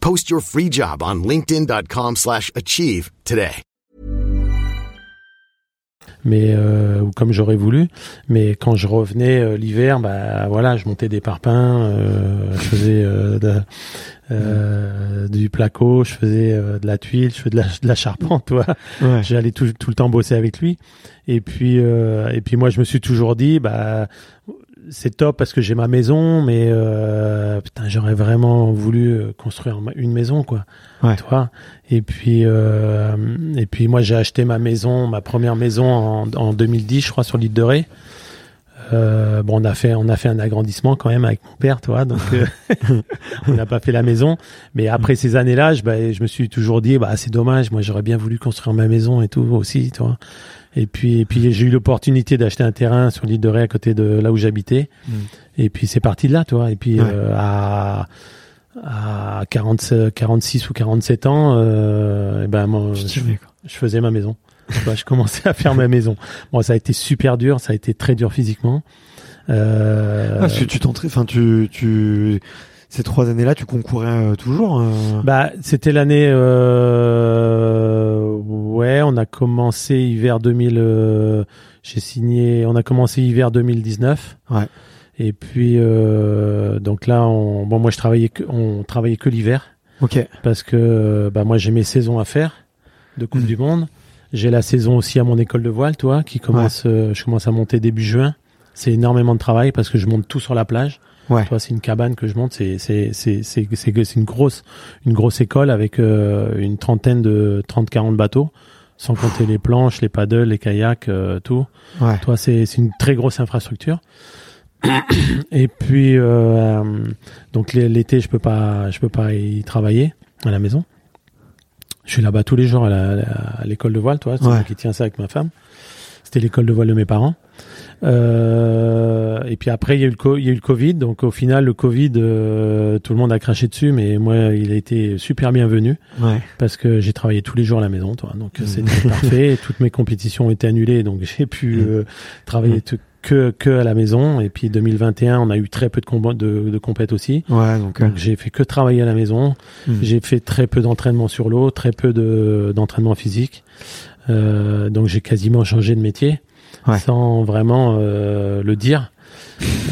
[0.00, 3.62] Post your free job on linkedin.com/achieve slash achieve today.
[6.24, 7.88] mais euh, ou comme j'aurais voulu
[8.28, 13.02] mais quand je revenais euh, l'hiver bah voilà je montais des parpaings euh, je faisais
[13.04, 13.60] euh, de-
[14.30, 17.94] euh, du placo je faisais euh, de la tuile je faisais de la, de la
[17.94, 18.66] charpente toi
[19.00, 19.22] Ouais.
[19.22, 20.76] j'allais tout, tout le temps bosser avec lui
[21.26, 24.08] et puis euh, et puis moi je me suis toujours dit bah
[24.88, 29.78] c'est top parce que j'ai ma maison mais euh, putain j'aurais vraiment voulu euh, construire
[29.96, 30.64] une maison quoi
[31.02, 31.16] Ouais.
[31.16, 31.50] tu vois?
[31.90, 33.16] Et puis euh,
[33.56, 37.24] et puis moi j'ai acheté ma maison ma première maison en, en 2010 je crois
[37.24, 37.86] sur l'île de Ré
[38.92, 41.80] euh, bon, on a fait, on a fait un agrandissement quand même avec mon père,
[41.80, 42.04] toi.
[42.04, 42.44] Donc, euh,
[43.46, 44.36] on n'a pas fait la maison.
[44.74, 47.70] Mais après ces années-là, je, bah, je me suis toujours dit, bah, c'est dommage.
[47.70, 50.18] Moi, j'aurais bien voulu construire ma maison et tout aussi, toi.
[50.76, 53.68] Et puis, et puis, j'ai eu l'opportunité d'acheter un terrain sur l'île de Ré à
[53.68, 54.88] côté de là où j'habitais.
[55.08, 55.12] Mm.
[55.58, 56.70] Et puis, c'est parti de là, toi.
[56.70, 57.06] Et puis, Ouais.
[57.12, 58.06] euh, à
[58.84, 63.20] à 40, 46 ou 47 ans, euh, eh ben, moi, je,
[63.66, 64.36] faisais ma maison.
[64.70, 66.14] Je commençais à faire ma maison.
[66.52, 68.82] Bon, ça a été super dur, ça a été très dur physiquement.
[69.48, 72.40] Euh, Ah, parce que tu t'entraînes, enfin, tu, tu,
[72.90, 74.80] ces trois années-là, tu concourais euh, toujours.
[74.80, 76.28] euh, bah, c'était l'année.
[77.00, 80.74] Euh, ouais, on a commencé hiver 2000.
[80.78, 81.44] euh,
[81.82, 82.66] J'ai signé.
[82.66, 84.36] On a commencé hiver 2019.
[84.50, 84.66] Ouais.
[85.18, 89.66] Et puis euh, donc là, on, bon, moi je travaillais que, on travaillait que l'hiver
[90.00, 90.26] Ok.
[90.42, 92.52] parce que bah moi j'ai mes saisons à faire
[93.18, 93.46] de Coupe Mm.
[93.46, 93.86] du Monde.
[94.32, 96.84] J'ai la saison aussi à mon école de voile, toi, qui commence.
[96.86, 98.34] euh, je commence à monter début juin.
[98.74, 101.00] C'est énormément de travail parce que je monte tout sur la plage.
[101.30, 101.44] Ouais.
[101.46, 102.52] Toi, c'est une cabane que je monte.
[102.52, 104.62] C'est c'est c'est c'est c'est une grosse
[105.06, 108.50] une grosse école avec euh, une trentaine de 30-40 bateaux,
[108.96, 111.66] sans compter les planches, les paddles, les kayaks, euh, tout.
[112.00, 112.18] Ouais.
[112.18, 114.00] Toi, c'est c'est une très grosse infrastructure.
[115.52, 116.82] Et puis euh,
[117.52, 120.14] donc l'é- l'été, je peux pas je peux pas y travailler
[120.44, 120.84] à la maison.
[122.06, 124.64] Je suis là-bas tous les jours à l'école de voile, toi, c'est Ouais.
[124.66, 125.50] qui tiens ça avec ma femme.
[126.24, 127.34] C'était l'école de voile de mes parents.
[128.02, 130.60] Euh, et puis après, il y a eu le, co- il y a eu le
[130.60, 130.94] Covid.
[130.94, 134.72] Donc au final, le Covid, euh, tout le monde a craché dessus, mais moi, il
[134.72, 136.40] a été super bienvenu Ouais.
[136.58, 138.32] parce que j'ai travaillé tous les jours à la maison, toi.
[138.38, 138.66] Donc Mm.
[138.66, 139.58] c'était parfait.
[139.62, 141.84] Toutes mes compétitions ont été annulées, donc j'ai pu Mm.
[141.88, 142.04] euh,
[142.46, 144.40] travailler tout- que que à la maison.
[144.40, 147.44] Et puis 2021, on a eu très peu de combats de, de compètes aussi.
[147.50, 149.54] Ouais, donc, euh, Donc j'ai fait que travailler à la maison.
[149.86, 149.92] Mm.
[150.00, 153.62] J'ai fait très peu d'entraînement sur l'eau, très peu de d'entraînement physique.
[154.30, 156.40] Euh, donc j'ai quasiment changé de métier
[156.86, 156.98] Ouais.
[156.98, 159.12] sans vraiment euh, le dire.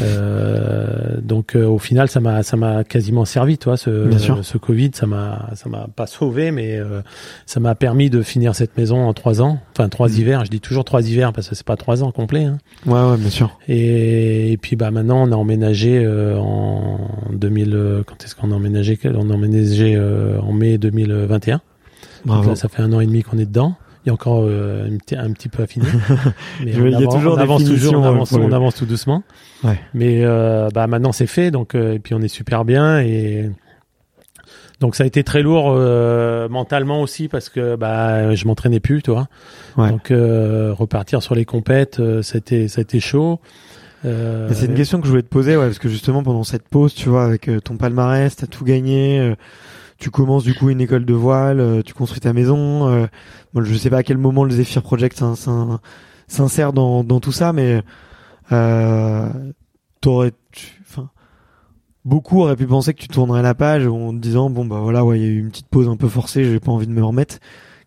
[0.01, 4.09] Euh, donc euh, au final ça m'a ça m'a quasiment servi toi ce
[4.41, 7.01] ce Covid ça m'a ça m'a pas sauvé mais euh,
[7.45, 10.13] ça m'a permis de finir cette maison en trois ans enfin trois Mm.
[10.17, 12.57] hivers je dis toujours trois hivers parce que c'est pas trois ans complets hein.
[12.87, 13.59] ouais, ouais, bien sûr.
[13.67, 16.99] Et, et puis bah maintenant on a emménagé euh, en
[17.31, 18.97] 2000 euh, quand est-ce qu'on a emménagé?
[19.05, 21.61] On a emménagé euh, en mai 2021 donc
[22.25, 22.49] Bravo.
[22.49, 23.75] là ça fait un an et demi qu'on est dedans
[24.09, 25.89] a encore euh, un, petit, peu finir
[26.65, 28.71] mais Je- il y a avance- toujours on des avance toujours on euh, avance, on
[28.71, 29.23] tout doucement
[29.63, 29.79] Ouais.
[29.93, 33.49] mais euh, bah maintenant c'est fait donc euh, et puis on est super bien et
[34.79, 39.01] donc ça a été très lourd euh, mentalement aussi parce que bah je m'entraînais plus
[39.01, 39.27] tu vois
[39.77, 39.89] Ouais.
[39.89, 43.39] donc euh, repartir sur les compètes euh, c'était c'était chaud
[44.05, 46.69] Euh, C'est une question que je voulais te poser, ouais, parce que justement pendant cette
[46.69, 49.19] pause, tu vois, avec ton palmarès, t'as tout gagné.
[49.19, 49.35] euh,
[49.99, 52.87] tu commences du coup une école de voile, euh, tu construis ta maison.
[52.89, 53.07] Euh,
[53.53, 55.79] bon, je sais pas à quel moment le Zephyr Project s'in- s'in-
[56.27, 57.81] s'insère dans, tout ça, mais
[58.51, 59.29] euh,
[60.01, 60.31] t'aurais,
[60.81, 61.09] enfin,
[62.05, 65.03] beaucoup auraient pu penser que tu tournerais la page en te disant bon bah voilà,
[65.05, 66.93] ouais, il y a eu une petite pause un peu forcée, j'ai pas envie de
[66.93, 67.37] me remettre.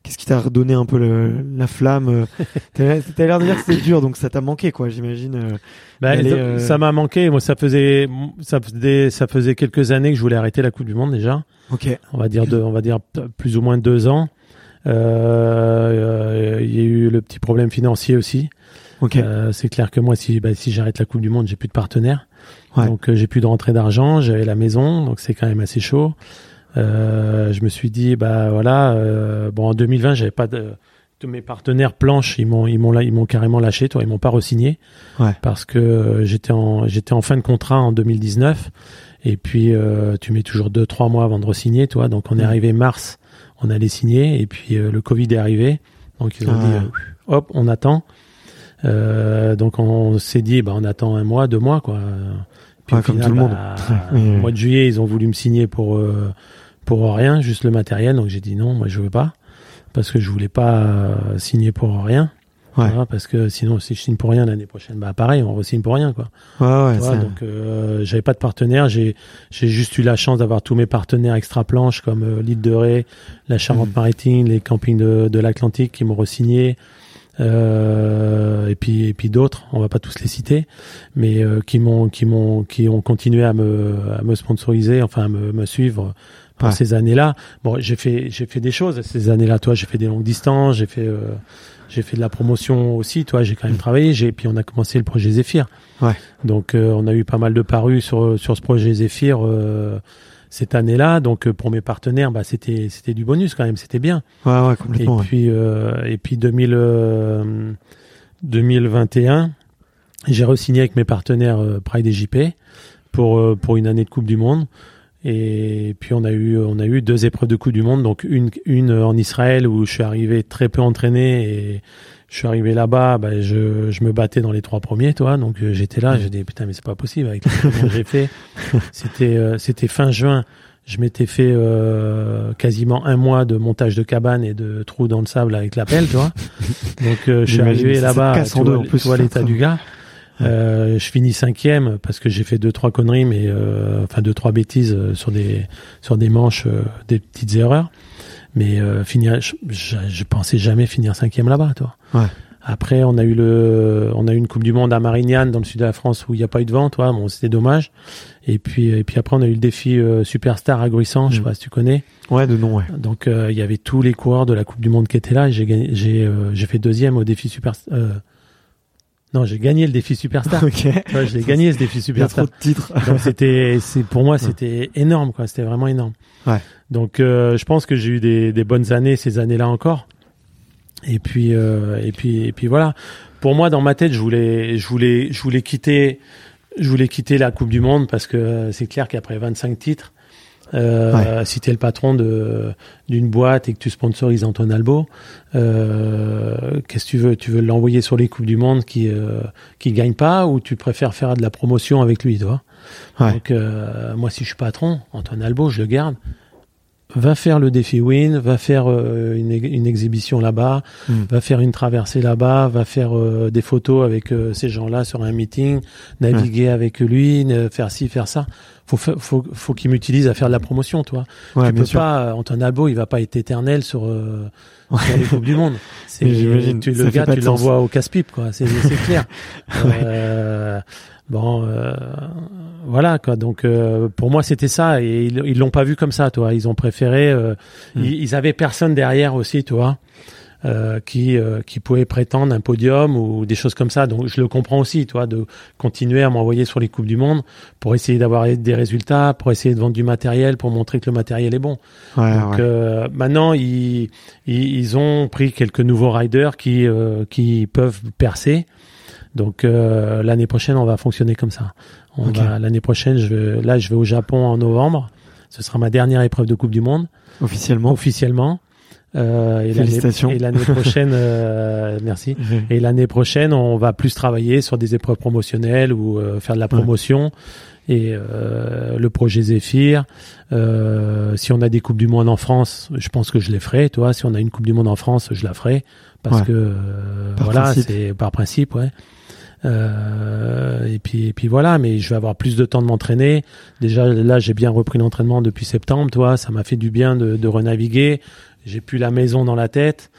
[0.02, 2.26] Qu'est-ce qui t'a redonné un peu le, la flamme euh,
[3.14, 5.34] T'as l'air de dire que c'était dur, donc ça t'a manqué, quoi, j'imagine.
[5.36, 5.56] euh,
[6.00, 7.30] Bah, euh, Ça m'a manqué.
[7.30, 8.08] Moi, ça faisait,
[8.40, 11.44] ça faisait, ça faisait quelques années que je voulais arrêter la Coupe du Monde déjà.
[11.70, 11.86] Ok.
[12.12, 12.98] On va dire, deux, on va dire
[13.36, 14.28] plus ou moins deux ans.
[14.86, 18.50] Euh, Il y a eu le petit problème financier aussi.
[19.00, 19.16] Ok.
[19.16, 21.68] Euh, c'est clair que moi, si, bah, si j'arrête la Coupe du Monde, j'ai plus
[21.68, 22.26] de partenaires.
[22.76, 22.86] Ouais.
[22.86, 24.20] Donc, euh, j'ai plus de rentrée d'argent.
[24.20, 26.14] J'avais la maison, donc c'est quand même assez chaud.
[26.76, 28.92] Euh, je me suis dit, bah voilà.
[28.92, 30.72] euh, bon, en 2020, j'avais pas de,
[31.20, 32.38] de mes partenaires planches.
[32.38, 33.88] Ils m'ont, ils m'ont, ils m'ont carrément lâché.
[33.88, 34.78] Toi, ils m'ont pas re-signé
[35.20, 35.32] Ouais.
[35.42, 38.70] parce que euh, j'étais en, j'étais en fin de contrat en 2019.
[39.24, 42.08] Et puis, euh, tu mets toujours deux, trois mois avant de re-signer, toi.
[42.08, 43.18] Donc, on est arrivé mars,
[43.62, 44.40] on allait signer.
[44.40, 45.80] Et puis, euh, le Covid est arrivé.
[46.20, 46.64] Donc, ils ont Ah.
[46.64, 46.86] dit,
[47.28, 48.02] hop, on attend.
[48.84, 51.98] Euh, donc, on s'est dit, bah, on attend un mois, deux mois, quoi.
[52.86, 53.52] Puis, Ouais, au comme tout le monde.
[53.52, 53.76] bah.
[54.12, 56.32] Au mois de juillet, ils ont voulu me signer pour, euh,
[56.84, 58.16] pour rien, juste le matériel.
[58.16, 59.32] Donc, j'ai dit non, moi, je veux pas.
[59.92, 62.30] Parce que je voulais pas euh, signer pour rien.
[62.76, 62.88] Ouais.
[62.88, 65.82] Voilà, parce que sinon, si je signe pour rien l'année prochaine, bah, pareil, on re-signe
[65.82, 66.30] pour rien, quoi.
[66.58, 67.18] Ouais, ouais.
[67.18, 69.14] Donc euh, j'avais pas de partenaire, j'ai
[69.50, 72.72] j'ai juste eu la chance d'avoir tous mes partenaires extra planches comme euh, l'île de
[72.72, 73.06] Ré,
[73.48, 76.76] la Charente-Maritime, les campings de, de l'Atlantique qui m'ont re-signé.
[77.40, 80.66] Euh, et puis et puis d'autres, on va pas tous les citer,
[81.14, 85.28] mais qui m'ont qui m'ont qui ont continué à me à me sponsoriser, enfin à
[85.28, 86.14] me, me suivre
[86.62, 86.74] pour Ouais.
[86.74, 87.34] ces années-là.
[87.64, 89.58] Bon, j'ai fait j'ai fait des choses ces années-là.
[89.58, 91.18] Toi, j'ai fait des longues distances, j'ai fait euh,
[91.88, 93.24] j'ai fait de la promotion aussi.
[93.24, 94.12] Toi, j'ai quand même travaillé.
[94.12, 95.66] J'ai puis on a commencé le projet Zephyr.
[96.00, 96.14] Ouais.
[96.44, 99.98] Donc euh, on a eu pas mal de parus sur sur ce projet Zephyr euh,
[100.50, 101.20] cette année-là.
[101.20, 104.22] Donc euh, pour mes partenaires, bah c'était c'était du bonus quand même, c'était bien.
[104.46, 105.16] Ouais, ouais, Et complètement.
[105.16, 105.24] ouais.
[105.24, 107.72] puis euh, et puis 2000 euh,
[108.42, 109.50] 2021,
[110.28, 112.36] j'ai re-signé avec mes partenaires euh, Pride et JP
[113.12, 114.66] pour euh, pour une année de Coupe du Monde.
[115.24, 118.24] Et puis on a eu on a eu deux épreuves de Coupe du Monde, donc
[118.24, 121.82] une une en Israël où je suis arrivé très peu entraîné et
[122.28, 125.36] je suis arrivé là-bas, bah, je, je me battais dans les trois premiers, toi.
[125.36, 128.30] Donc euh, j'étais là, j'ai dit putain mais c'est pas possible avec que j'ai fait.
[128.92, 130.44] C'était euh, c'était fin juin.
[130.84, 135.20] Je m'étais fait euh, quasiment un mois de montage de cabane et de trous dans
[135.20, 136.32] le sable avec la pelle, tu vois.
[137.04, 138.58] Donc euh, je suis arrivé là-bas, tu
[138.98, 139.78] vois, l'état du gars.
[140.42, 144.34] Euh, je finis cinquième parce que j'ai fait deux trois conneries, mais euh, enfin deux
[144.34, 145.62] trois bêtises euh, sur des
[146.00, 147.90] sur des manches, euh, des petites erreurs.
[148.54, 151.96] Mais euh, finir, je, je, je pensais jamais finir cinquième là-bas, toi.
[152.12, 152.26] Ouais.
[152.64, 155.58] Après, on a eu le, on a eu une Coupe du Monde à Marignane dans
[155.58, 157.10] le sud de la France où il n'y a pas eu de vent, toi.
[157.12, 157.90] Bon, c'était dommage.
[158.46, 161.36] Et puis, et puis après, on a eu le défi euh, Superstar à Gruissant, je
[161.36, 161.44] sais Mm.
[161.44, 162.04] pas si tu connais.
[162.30, 162.84] Ouais, de nom, ouais.
[162.96, 165.34] Donc, euh, il y avait tous les coureurs de la Coupe du Monde qui étaient
[165.34, 165.50] là.
[165.50, 167.98] J'ai gagné, j'ai, euh, j'ai fait deuxième au défi Superstar.
[169.34, 170.62] Non, j'ai gagné le défi Superstar.
[170.64, 170.72] ok.
[170.72, 172.46] Tu vois, je l'ai gagné ce défi Il y a trop Superstar.
[172.46, 172.92] de titres.
[173.06, 176.12] Donc c'était, c'est pour moi c'était énorme quoi, c'était vraiment énorme.
[176.46, 176.58] Ouais.
[176.90, 180.06] Donc euh, je pense que j'ai eu des, des bonnes années ces années-là encore.
[181.06, 182.94] Et puis euh, et puis et puis voilà.
[183.40, 186.20] Pour moi dans ma tête je voulais je voulais je voulais quitter
[186.78, 190.12] je voulais quitter la Coupe du Monde parce que euh, c'est clair qu'après 25 titres.
[190.74, 192.72] Euh, Si tu es le patron de
[193.08, 195.06] d'une boîte et que tu sponsorises Antoine Albo,
[195.54, 197.36] euh, qu'est-ce que tu veux?
[197.36, 199.40] Tu veux l'envoyer sur les coupes du monde qui euh,
[199.78, 202.62] qui gagne pas ou tu préfères faire de la promotion avec lui, tu vois
[203.20, 203.32] Ouais.
[203.32, 206.16] Donc euh, moi, si je suis patron, Antoine Albo, je le garde.
[207.14, 211.12] Va faire le défi Win, va faire euh, une, une exhibition là-bas, Mm.
[211.30, 215.22] va faire une traversée là-bas, va faire euh, des photos avec euh, ces gens-là sur
[215.22, 215.80] un meeting,
[216.20, 218.46] naviguer avec lui, faire ci, faire ça.
[218.86, 221.24] Faut, fa- faut, faut qu'il m'utilise à faire de la promotion, toi.
[221.56, 222.00] Ouais, tu peux sûr.
[222.00, 224.50] pas, Antoine Albo, il va pas être éternel sur, euh,
[224.90, 225.74] sur les coupes du monde.
[226.20, 228.52] J'imagine, tu, le gars, tu l'envoies au casse-pipe, quoi.
[228.52, 228.66] C'est,
[229.06, 229.24] clair.
[231.32, 231.92] bon, euh,
[232.86, 233.34] voilà, quoi.
[233.36, 235.02] Donc, euh, pour moi, c'était ça.
[235.02, 236.54] Et ils, ils l'ont pas vu comme ça, toi.
[236.54, 237.30] Ils ont préféré.
[237.32, 237.54] euh,
[237.96, 238.04] Mm.
[238.04, 239.98] ils, ils avaient personne derrière aussi, tu vois.
[240.64, 244.46] euh, qui qui pouvait prétendre un podium ou des choses comme ça donc je le
[244.46, 245.44] comprends aussi toi de
[245.76, 247.42] continuer à m'envoyer sur les coupes du monde
[247.80, 251.14] pour essayer d'avoir des résultats pour essayer de vendre du matériel pour montrer que le
[251.16, 251.78] matériel est bon
[252.16, 253.08] Ouais, donc ouais.
[253.12, 254.10] maintenant ils,
[254.46, 256.86] ils ils ont pris quelques nouveaux riders qui
[257.28, 258.66] qui peuvent percer
[259.34, 261.72] donc euh, l'année prochaine on va fonctionner comme ça
[262.18, 262.36] on Ok.
[262.38, 265.10] va l'année prochaine je vais, là je vais au Japon en novembre
[265.50, 267.06] ce sera ma dernière épreuve de coupe du monde
[267.40, 267.92] Officiellement.
[267.92, 268.60] officiellement
[269.14, 270.30] euh, et l'année- Félicitations.
[270.30, 272.34] et l'année prochaine euh, merci
[272.70, 276.60] et l'année prochaine, on va plus travailler sur des épreuves promotionnelles ou euh, faire de
[276.60, 277.30] la promotion.
[277.88, 280.04] Et euh, le projet Zephyr,
[280.52, 283.58] euh, si on a des coupes du monde en France, je pense que je les
[283.60, 283.90] ferai.
[283.90, 285.84] Toi, si on a une coupe du monde en France, je la ferai
[286.22, 286.46] parce Ouais.
[286.46, 288.90] que euh, Par voilà, c'est par principe, ouais.
[289.64, 293.44] Euh, et puis et puis voilà, mais je vais avoir plus de temps de m'entraîner.
[293.80, 296.10] Déjà là, j'ai bien repris l'entraînement depuis septembre.
[296.10, 298.20] Toi, ça m'a fait du bien de, de renaviguer.
[298.66, 300.10] j'ai plus la maison dans la tête.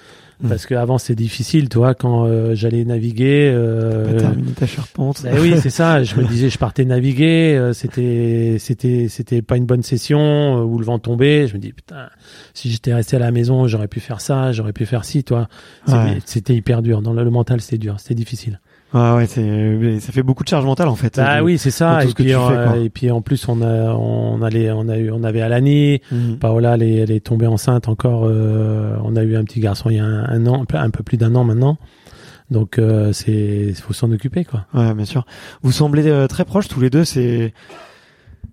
[0.41, 0.49] Mm.
[0.49, 3.51] Parce qu'avant c'était difficile, toi, quand euh, j'allais naviguer.
[3.53, 5.21] Euh, terminer ta charpente.
[5.23, 6.03] bah oui, c'est ça.
[6.03, 7.55] Je me disais, je partais naviguer.
[7.55, 10.19] euh, c'était, c'était, c'était pas une bonne session
[10.57, 11.47] euh, où le vent tombait.
[11.47, 12.09] Je me dis, putain,
[12.55, 15.47] si j'étais resté à la maison, j'aurais pu faire ça, j'aurais pu faire ci, toi.
[15.85, 16.17] C'était, Ouais.
[16.25, 17.01] c'était hyper dur.
[17.03, 18.59] Dans le, le mental, c'était dur, c'était difficile.
[18.95, 21.15] Ah ouais, c'est ça fait beaucoup de charge mentale en fait.
[21.17, 22.03] Bah de- oui, c'est ça.
[22.03, 22.77] Et ce que puis, tu fais, euh, quoi.
[22.77, 25.99] et puis en plus, on a, on allait, on a eu, on avait Alani.
[26.11, 26.37] Mhm.
[26.37, 28.25] Paola, elle est, elle est tombée enceinte encore.
[28.25, 31.03] euh, on a eu un petit garçon il y a un, un an, un peu-
[31.03, 31.77] plus d'un an maintenant.
[32.51, 34.65] Donc euh, c'est, faut s'en occuper quoi.
[34.75, 35.25] Ouais, bien sûr.
[35.63, 37.03] Vous semblez euh, très proches tous les deux.
[37.03, 37.51] C'est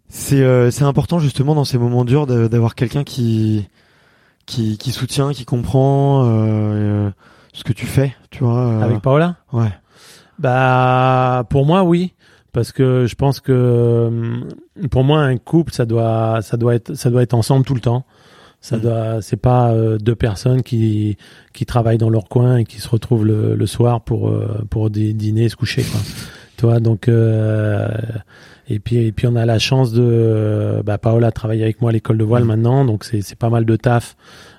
[0.08, 3.68] c'est euh, c'est important justement dans ces moments durs d'avoir quelqu'un qui
[4.46, 7.10] qui qui soutient, qui comprend euh, euh,
[7.52, 8.14] ce que tu fais.
[8.30, 8.58] Tu vois.
[8.58, 9.36] euh, Avec Paola?
[9.52, 9.68] Ouais.
[10.40, 12.14] Bah pour moi oui
[12.52, 14.48] parce que je pense que hum,
[14.90, 17.80] pour moi un couple ça doit ça doit être ça doit être ensemble tout le
[17.80, 18.04] temps.
[18.62, 18.82] Ça Mhm.
[18.82, 21.16] doit c'est pas euh, deux personnes qui
[21.52, 24.90] qui travaillent dans leur coin et qui se retrouvent le, le soir pour euh, pour
[24.90, 26.00] dî- dîner se coucher quoi.
[26.56, 27.88] Tu vois donc euh,
[28.68, 31.92] et puis et puis on a la chance de bah Paola travaille avec moi à
[31.92, 32.48] l'école de voile Mhm.
[32.48, 34.14] maintenant donc c'est c'est pas mal de taf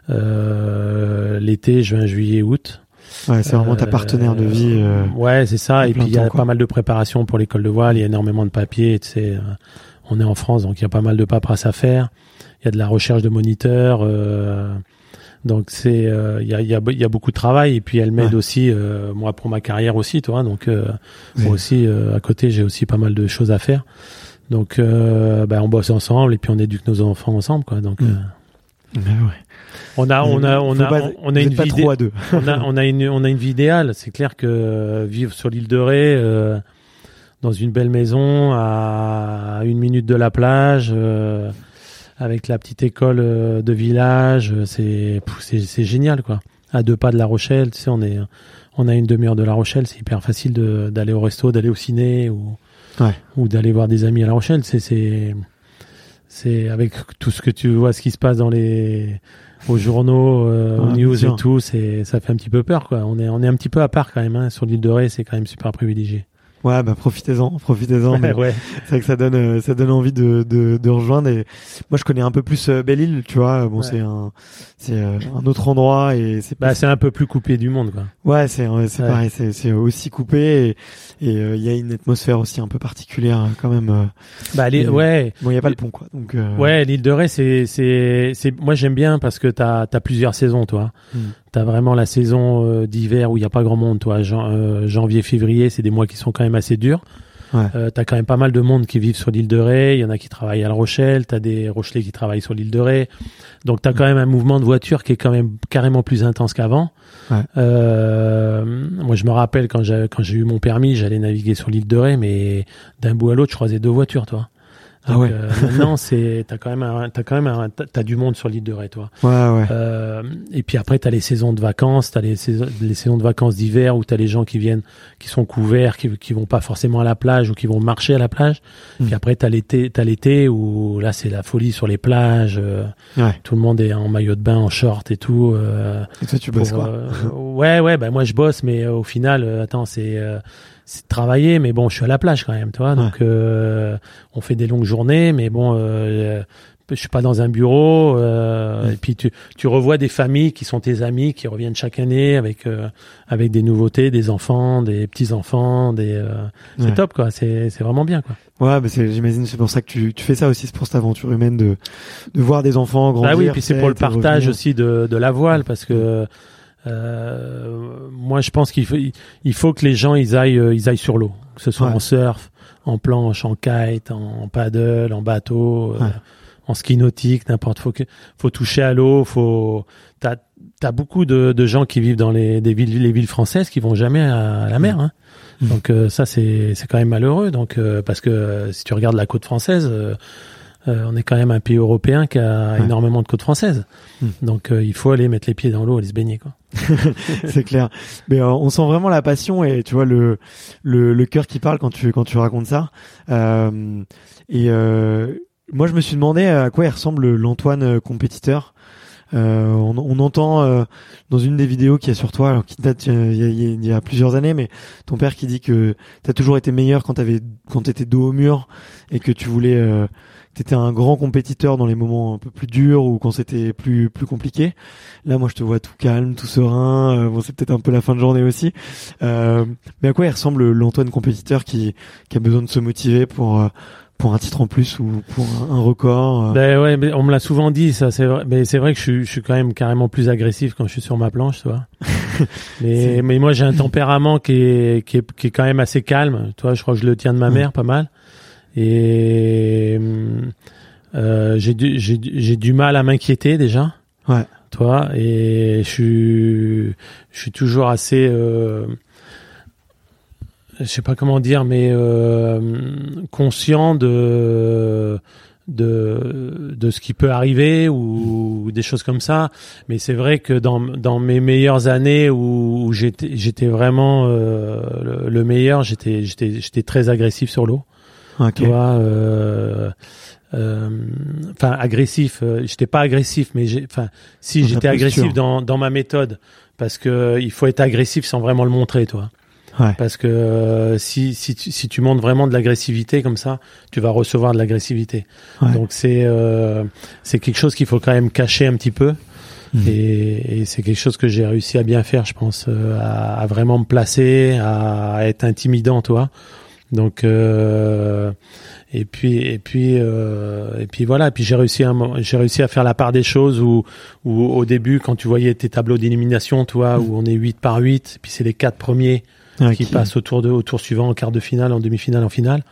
[0.09, 2.81] euh, l'été juin juillet août
[3.27, 4.77] Ouais, c'est vraiment ta euh, partenaire de vie.
[4.81, 5.87] euh, Ouais, c'est ça.
[5.87, 6.39] Et puis il y a quoi.
[6.39, 7.97] pas mal de préparation pour l'école de voile.
[7.97, 8.99] Il y a énormément de papiers.
[8.99, 9.39] Tu sais, euh,
[10.09, 12.09] on est en France, donc il y a pas mal de paperasse à faire.
[12.61, 13.99] Il y a de la recherche de moniteurs.
[14.03, 14.73] euh,
[15.43, 17.75] donc c'est, euh, il y a, il y a, il y a beaucoup de travail.
[17.75, 18.35] Et puis elle m'aide Ouais.
[18.35, 20.43] aussi, euh, moi pour ma carrière aussi, toi.
[20.43, 20.85] Donc euh,
[21.37, 21.43] Oui.
[21.45, 23.83] moi aussi, euh, à côté, j'ai aussi pas mal de choses à faire.
[24.51, 27.81] Donc euh, bah, on bosse ensemble et puis on éduque nos enfants ensemble, quoi.
[27.81, 28.05] Donc Mm.
[28.05, 28.15] euh,
[28.95, 29.39] mais ouais.
[29.97, 32.11] On a, on a, on a, pas- on a une vie trop à deux.
[32.33, 33.93] on a, on a une, on a une vie idéale.
[33.93, 36.59] C'est clair que euh, vivre sur l'île de Ré, euh,
[37.41, 41.51] dans une belle maison, à une minute de la plage, euh,
[42.17, 46.39] avec la petite école euh, de village, c'est, c'est, c'est génial, quoi.
[46.73, 48.17] À deux pas de La Rochelle, tu sais, on est,
[48.77, 51.75] on a une demi-heure de La Rochelle, c'est hyper facile d'aller au resto, d'aller au
[51.75, 52.55] ciné ou,
[52.99, 53.13] Ouais.
[53.37, 54.63] ou d'aller voir des amis à La Rochelle.
[54.63, 55.35] C'est, c'est,
[56.27, 59.19] c'est avec tout ce que tu vois, ce qui se passe dans les,
[59.67, 62.87] aux journaux, euh, aux bien news et tout, c'est, ça fait un petit peu peur,
[62.87, 62.99] quoi.
[63.05, 64.49] On est, on est un petit peu à part quand même, hein.
[64.49, 66.25] Sur l'île de Ré, c'est quand même super privilégié.
[66.63, 68.19] Ouais, bah profitez-en, profitez-en.
[68.21, 68.53] ouais.
[68.83, 71.29] C'est vrai que ça donne, euh, ça donne envie de, de, de rejoindre.
[71.29, 71.45] Et
[71.89, 73.67] moi, je connais un peu plus euh, Belle-Île, tu vois.
[73.67, 73.83] Bon, Ouais.
[73.89, 74.31] c'est un,
[74.77, 77.91] c'est euh, un autre endroit et c'est Bah, c'est un peu plus coupé du monde,
[77.91, 78.03] quoi.
[78.25, 79.09] Ouais, c'est c'est Ouais.
[79.09, 80.75] pareil, c'est c'est aussi coupé
[81.19, 84.09] et et euh, il y a une atmosphère aussi un peu particulière quand même.
[84.55, 85.33] Bah, les, Et- ouais.
[85.41, 86.07] Bon, il y a pas le pont quoi.
[86.13, 89.87] Donc euh, Ouais, l'île de Ré, c'est, c'est, c'est, moi j'aime bien parce que t'as,
[89.87, 90.91] t'as plusieurs saisons, toi.
[91.13, 91.19] Mm.
[91.51, 94.21] T'as vraiment la saison euh, d'hiver où il y a pas grand monde, toi.
[94.21, 97.01] Jan- euh, janvier, février, c'est des mois qui sont quand même assez durs.
[97.53, 97.65] Ouais.
[97.75, 99.95] Euh, t'as quand même pas mal de monde qui vivent sur l'île de Ré.
[99.97, 101.25] Il y en a qui travaillent à La Rochelle.
[101.25, 103.09] T'as des Rochelais qui travaillent sur l'île de Ré.
[103.65, 106.53] Donc t'as quand même un mouvement de voiture qui est quand même carrément plus intense
[106.53, 106.91] qu'avant.
[107.29, 107.43] Ouais.
[107.55, 111.87] Moi, je me rappelle quand j'ai quand j'ai eu mon permis, j'allais naviguer sur l'île
[111.87, 112.65] de Ré, mais
[113.01, 114.47] d'un bout à l'autre, je croisais deux voitures, toi.
[115.07, 115.29] Ah Donc, ouais.
[115.31, 118.49] euh, maintenant, c'est t'as quand même un, t'as quand même un, t'as du monde sur
[118.49, 119.09] l'île de Ré, toi.
[119.23, 119.65] ouais, ouais.
[119.71, 120.21] Euh,
[120.51, 123.55] et puis après, t'as les saisons de vacances, t'as les saisons, les saisons de vacances
[123.55, 124.83] d'hiver où t'as les gens qui viennent,
[125.19, 128.13] qui sont couverts, qui, qui vont pas forcément à la plage ou qui vont marcher
[128.13, 128.61] à la plage.
[128.99, 129.05] Mm.
[129.05, 132.59] Puis après, t'as l'été, t'as l'été où là, c'est la folie sur les plages.
[132.63, 132.85] euh,
[133.17, 133.33] Ouais.
[133.43, 135.53] Tout le monde est en maillot de bain, en short et tout.
[135.55, 139.03] euh, Et toi, tu bosses quoi euh, Ouais, ouais, bah moi je bosse, mais au
[139.03, 140.37] final, attends, c'est euh,
[140.85, 142.95] c'est de travailler, mais bon, je suis à la plage quand même, tu vois.
[142.95, 143.97] Donc, euh,
[144.33, 146.43] on fait des longues journées, mais bon, euh,
[146.89, 148.17] je suis pas dans un bureau.
[148.17, 148.91] euh, Mm.
[148.93, 152.35] Et puis tu tu revois des familles qui sont tes amis, qui reviennent chaque année
[152.35, 152.89] avec euh,
[153.29, 156.33] avec des nouveautés, des enfants, des petits enfants, des euh,
[156.77, 156.93] c'est Ouais.
[156.93, 157.31] top quoi.
[157.31, 158.35] C'est c'est vraiment bien quoi.
[158.59, 160.85] Ouais, bah c'est, j'imagine, c'est pour ça que tu, tu fais ça aussi, c'est pour
[160.87, 161.77] cette aventure humaine de,
[162.35, 163.31] de voir des enfants grandir.
[163.31, 164.49] Bah oui, puis c'est pour le et partage revenir.
[164.49, 166.25] aussi de, de la voile parce que
[166.87, 168.95] euh, moi je pense qu'il faut
[169.43, 171.87] il faut que les gens ils aillent euh, ils aillent sur l'eau, que ce soit
[171.87, 171.93] Ouais.
[171.93, 172.51] en surf,
[172.85, 176.09] en planche, en kite, en paddle, en bateau, euh,
[176.67, 178.03] en ski nautique, n'importe faut que
[178.37, 179.85] faut toucher à l'eau, faut
[180.19, 180.37] t'as
[180.79, 183.79] t'as beaucoup de, de gens qui vivent dans les des villes les villes françaises qui
[183.79, 185.11] vont jamais à, la mer hein.
[185.61, 185.67] Mm.
[185.67, 189.15] Donc euh, ça c'est c'est quand même malheureux donc euh, parce que si tu regardes
[189.15, 189.91] la côte française
[190.87, 192.83] euh, euh, on est quand même un pays européen qui a Ouais.
[192.83, 193.85] énormément de côtes françaises.
[194.21, 194.27] Mm.
[194.41, 196.53] Donc euh, il faut aller mettre les pieds dans l'eau, aller se baigner quoi.
[197.45, 197.89] c'est clair.
[198.29, 200.37] Mais euh, on sent vraiment la passion et tu vois le
[200.83, 202.91] le, le cœur qui parle quand tu quand tu racontes ça.
[203.29, 204.03] Euh,
[204.49, 205.35] et euh,
[205.73, 208.73] moi, je me suis demandé à quoi il ressemble l'Antoine euh, compétiteur.
[209.33, 210.83] Euh, on, on entend euh,
[211.29, 213.47] dans une des vidéos qui est sur toi, alors qui date euh, il y, a,
[213.47, 214.67] il y y a plusieurs années, mais
[215.05, 218.31] ton père qui dit que t'as toujours été meilleur quand t'avais quand t'étais dos au
[218.33, 218.67] mur
[219.09, 220.05] et que tu voulais euh,
[220.53, 224.09] t'étais un grand compétiteur dans les moments un peu plus durs ou quand c'était plus
[224.09, 224.73] plus compliqué.
[225.25, 227.17] Là, moi, je te vois tout calme, tout serein.
[227.17, 228.73] euh, bon, c'est peut-être un peu la fin de journée aussi.
[229.21, 229.65] Euh,
[230.01, 231.95] mais à quoi il ressemble l'Antoine compétiteur qui
[232.29, 233.67] qui a besoin de se motiver pour euh,
[234.17, 236.53] pour un titre en plus ou pour un, record euh.
[236.53, 238.43] Ben ouais, mais on me l'a souvent dit, ça, c'est vrai.
[238.47, 240.91] Mais c'est vrai que je suis, je suis quand même carrément plus agressif quand je
[240.91, 241.87] suis sur ma planche, tu vois.
[242.81, 246.03] mais, mais moi, j'ai un tempérament qui est, qui est, qui est quand même assez
[246.03, 246.53] calme.
[246.55, 247.55] Tu vois, je crois que je le tiens de ma Ouais.
[247.55, 248.11] mère pas mal.
[248.75, 249.99] Et
[251.15, 253.95] euh, j'ai du, j'ai, du- j'ai du mal à m'inquiéter déjà.
[254.27, 254.45] Ouais.
[254.69, 256.95] Toi et je suis,
[257.31, 258.27] je suis toujours assez.
[258.29, 258.85] Euh,
[260.79, 262.59] je sais pas comment dire, mais euh,
[263.31, 265.19] conscient de
[265.67, 269.51] de de ce qui peut arriver ou, ou des choses comme ça.
[269.89, 274.81] Mais c'est vrai que dans dans mes meilleures années où, où j'étais j'étais vraiment euh,
[275.03, 277.83] le, le meilleur, j'étais j'étais j'étais très agressif sur l'eau.
[278.39, 278.53] Ok.
[278.55, 278.93] Tu vois.
[278.95, 279.91] euh,
[280.53, 280.89] euh,
[281.51, 282.39] Enfin, agressif.
[282.43, 283.85] euh, j'étais pas agressif, mais j'ai.
[283.89, 284.09] Enfin,
[284.41, 286.39] si j'étais agressif dans dans ma méthode,
[286.77, 289.29] parce que il faut être agressif sans vraiment le montrer, toi.
[289.79, 289.93] Ouais.
[289.97, 293.59] Parce que euh, si, si, tu, si tu montres vraiment de l'agressivité comme ça,
[293.91, 295.25] tu vas recevoir de l'agressivité.
[295.61, 295.71] Ouais.
[295.71, 296.83] Donc c'est euh,
[297.23, 299.13] c'est quelque chose qu'il faut quand même cacher un petit peu.
[299.73, 299.87] Mhm.
[299.87, 303.39] Et, et c'est quelque chose que j'ai réussi à bien faire, je pense, euh, à,
[303.39, 306.29] à vraiment me placer, à, être intimidant, toi.
[306.91, 308.31] Donc euh,
[308.91, 311.27] et puis et puis euh, et puis voilà.
[311.27, 313.83] Et puis j'ai réussi à j'ai réussi à faire la part des choses où
[314.25, 317.77] où au début quand tu voyais tes tableaux d'élimination, toi, où on est 8 par
[317.77, 319.23] 8, puis c'est les quatre premiers
[319.73, 322.23] qui qui- passent au tour de au tour suivant, en quart de finale, en demi-finale,
[322.23, 322.63] en finale.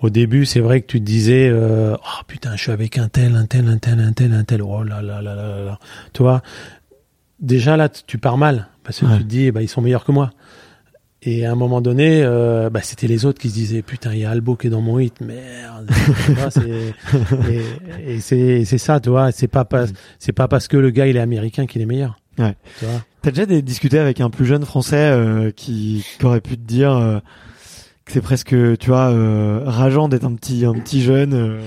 [0.00, 3.08] Au début, c'est vrai que tu te disais, euh, oh putain, je suis avec un
[3.08, 4.62] tel, un tel, un tel, un tel, un tel.
[4.62, 5.78] Oh là là là là là là.
[6.14, 6.42] Tu vois,
[7.40, 9.16] déjà là, tu pars mal parce que Ouais.
[9.18, 10.30] tu te dis, bah ils sont meilleurs que moi.
[11.22, 14.20] Et à un moment donné, euh, bah, c'était les autres qui se disaient, putain, il
[14.20, 15.90] y a Albo qui est dans mon hit, merde.
[16.24, 16.94] Tu vois, c'est-
[18.06, 19.30] et et c'est c'est ça, tu vois.
[19.30, 19.84] C'est pas pas
[20.18, 22.18] c'est pas parce que le gars il est américain qu'il est meilleur.
[22.38, 22.54] Ouais.
[22.78, 23.02] Tu vois.
[23.20, 26.62] T'as déjà des- discuté avec un plus jeune Français euh, qui, qui aurait pu te
[26.66, 27.18] dire euh,
[28.06, 31.60] que c'est presque, tu vois, euh, rageant d'être un petit, un petit jeune euh,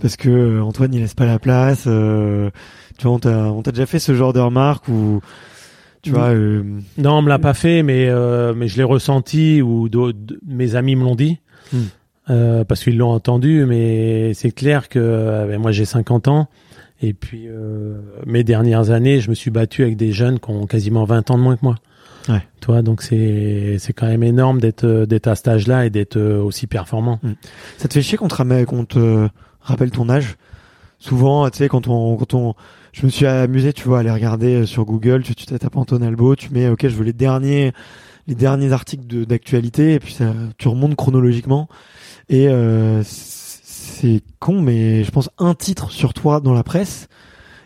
[0.00, 1.84] parce que euh, Antoine il laisse pas la place.
[1.86, 2.48] euh,
[2.96, 5.20] tu vois, on t'a, déjà fait ce genre de remarques ou,
[6.02, 6.14] tu Mm.
[6.14, 6.62] vois, euh,
[6.98, 9.88] Non, on me l'a pas fait, mais euh, mais je l'ai ressenti ou
[10.46, 11.38] mes amis me l'ont dit
[11.72, 11.78] Hmm.
[12.30, 13.64] euh, parce qu'ils l'ont entendu.
[13.66, 16.48] Mais c'est clair que euh, ben, moi j'ai 50 ans
[17.02, 20.66] et puis euh, mes dernières années, je me suis battu avec des jeunes qui ont
[20.66, 21.76] quasiment 20 ans de moins que moi.
[22.28, 22.42] Ouais.
[22.60, 26.66] Toi, donc c'est c'est quand même énorme d'être d'être à cet âge-là et d'être aussi
[26.66, 27.18] performant.
[27.78, 29.28] ça te fait chier qu'on te, qu'on te
[29.60, 30.36] rappelle ton âge?
[31.00, 32.54] Souvent, tu sais, quand on, quand on,
[32.92, 35.76] je me suis amusé, tu vois, à aller regarder euh, sur Google, tu, tu tapes
[35.76, 37.72] Antoine Albo, tu mets, ok, je veux les derniers,
[38.26, 41.68] les derniers articles d'actualité, et puis ça, tu remontes chronologiquement,
[42.28, 47.08] et euh, c'est con, mais je pense un titre sur toi dans la presse,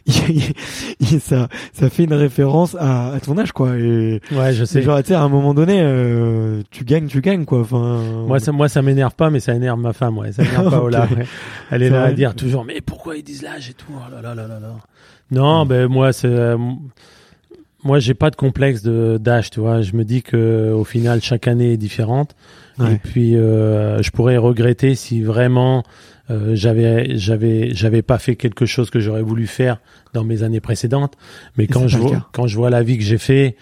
[1.20, 3.76] ça, ça fait une référence à, à ton âge, quoi.
[3.78, 4.82] Et Ouais, je sais.
[4.82, 7.60] genre, tu sais, à un moment donné, euh, tu gagnes, tu gagnes, quoi.
[7.60, 10.32] Enfin, Moi, ça, moi, ça m'énerve pas, mais ça énerve ma femme, ouais.
[10.32, 10.80] Ça énerve pas.
[10.82, 11.26] Ola, ouais.
[11.70, 13.86] Elle est là à dire toujours, mais pourquoi ils disent l'âge et tout?
[13.90, 14.74] Oh là là là là là.
[15.30, 16.58] Non, ben, moi, c'est, euh,
[17.82, 19.80] moi, j'ai pas de complexe de, d'âge, tu vois.
[19.82, 22.34] Je me dis que, au final, chaque année est différente.
[22.80, 25.84] Et puis, euh, je pourrais regretter si vraiment,
[26.30, 29.80] euh, j'avais, j'avais, j'avais pas fait quelque chose que j'aurais voulu faire
[30.12, 31.14] dans mes années précédentes.
[31.56, 33.56] Mais Et quand je vois, quand je vois la vie que j'ai fait,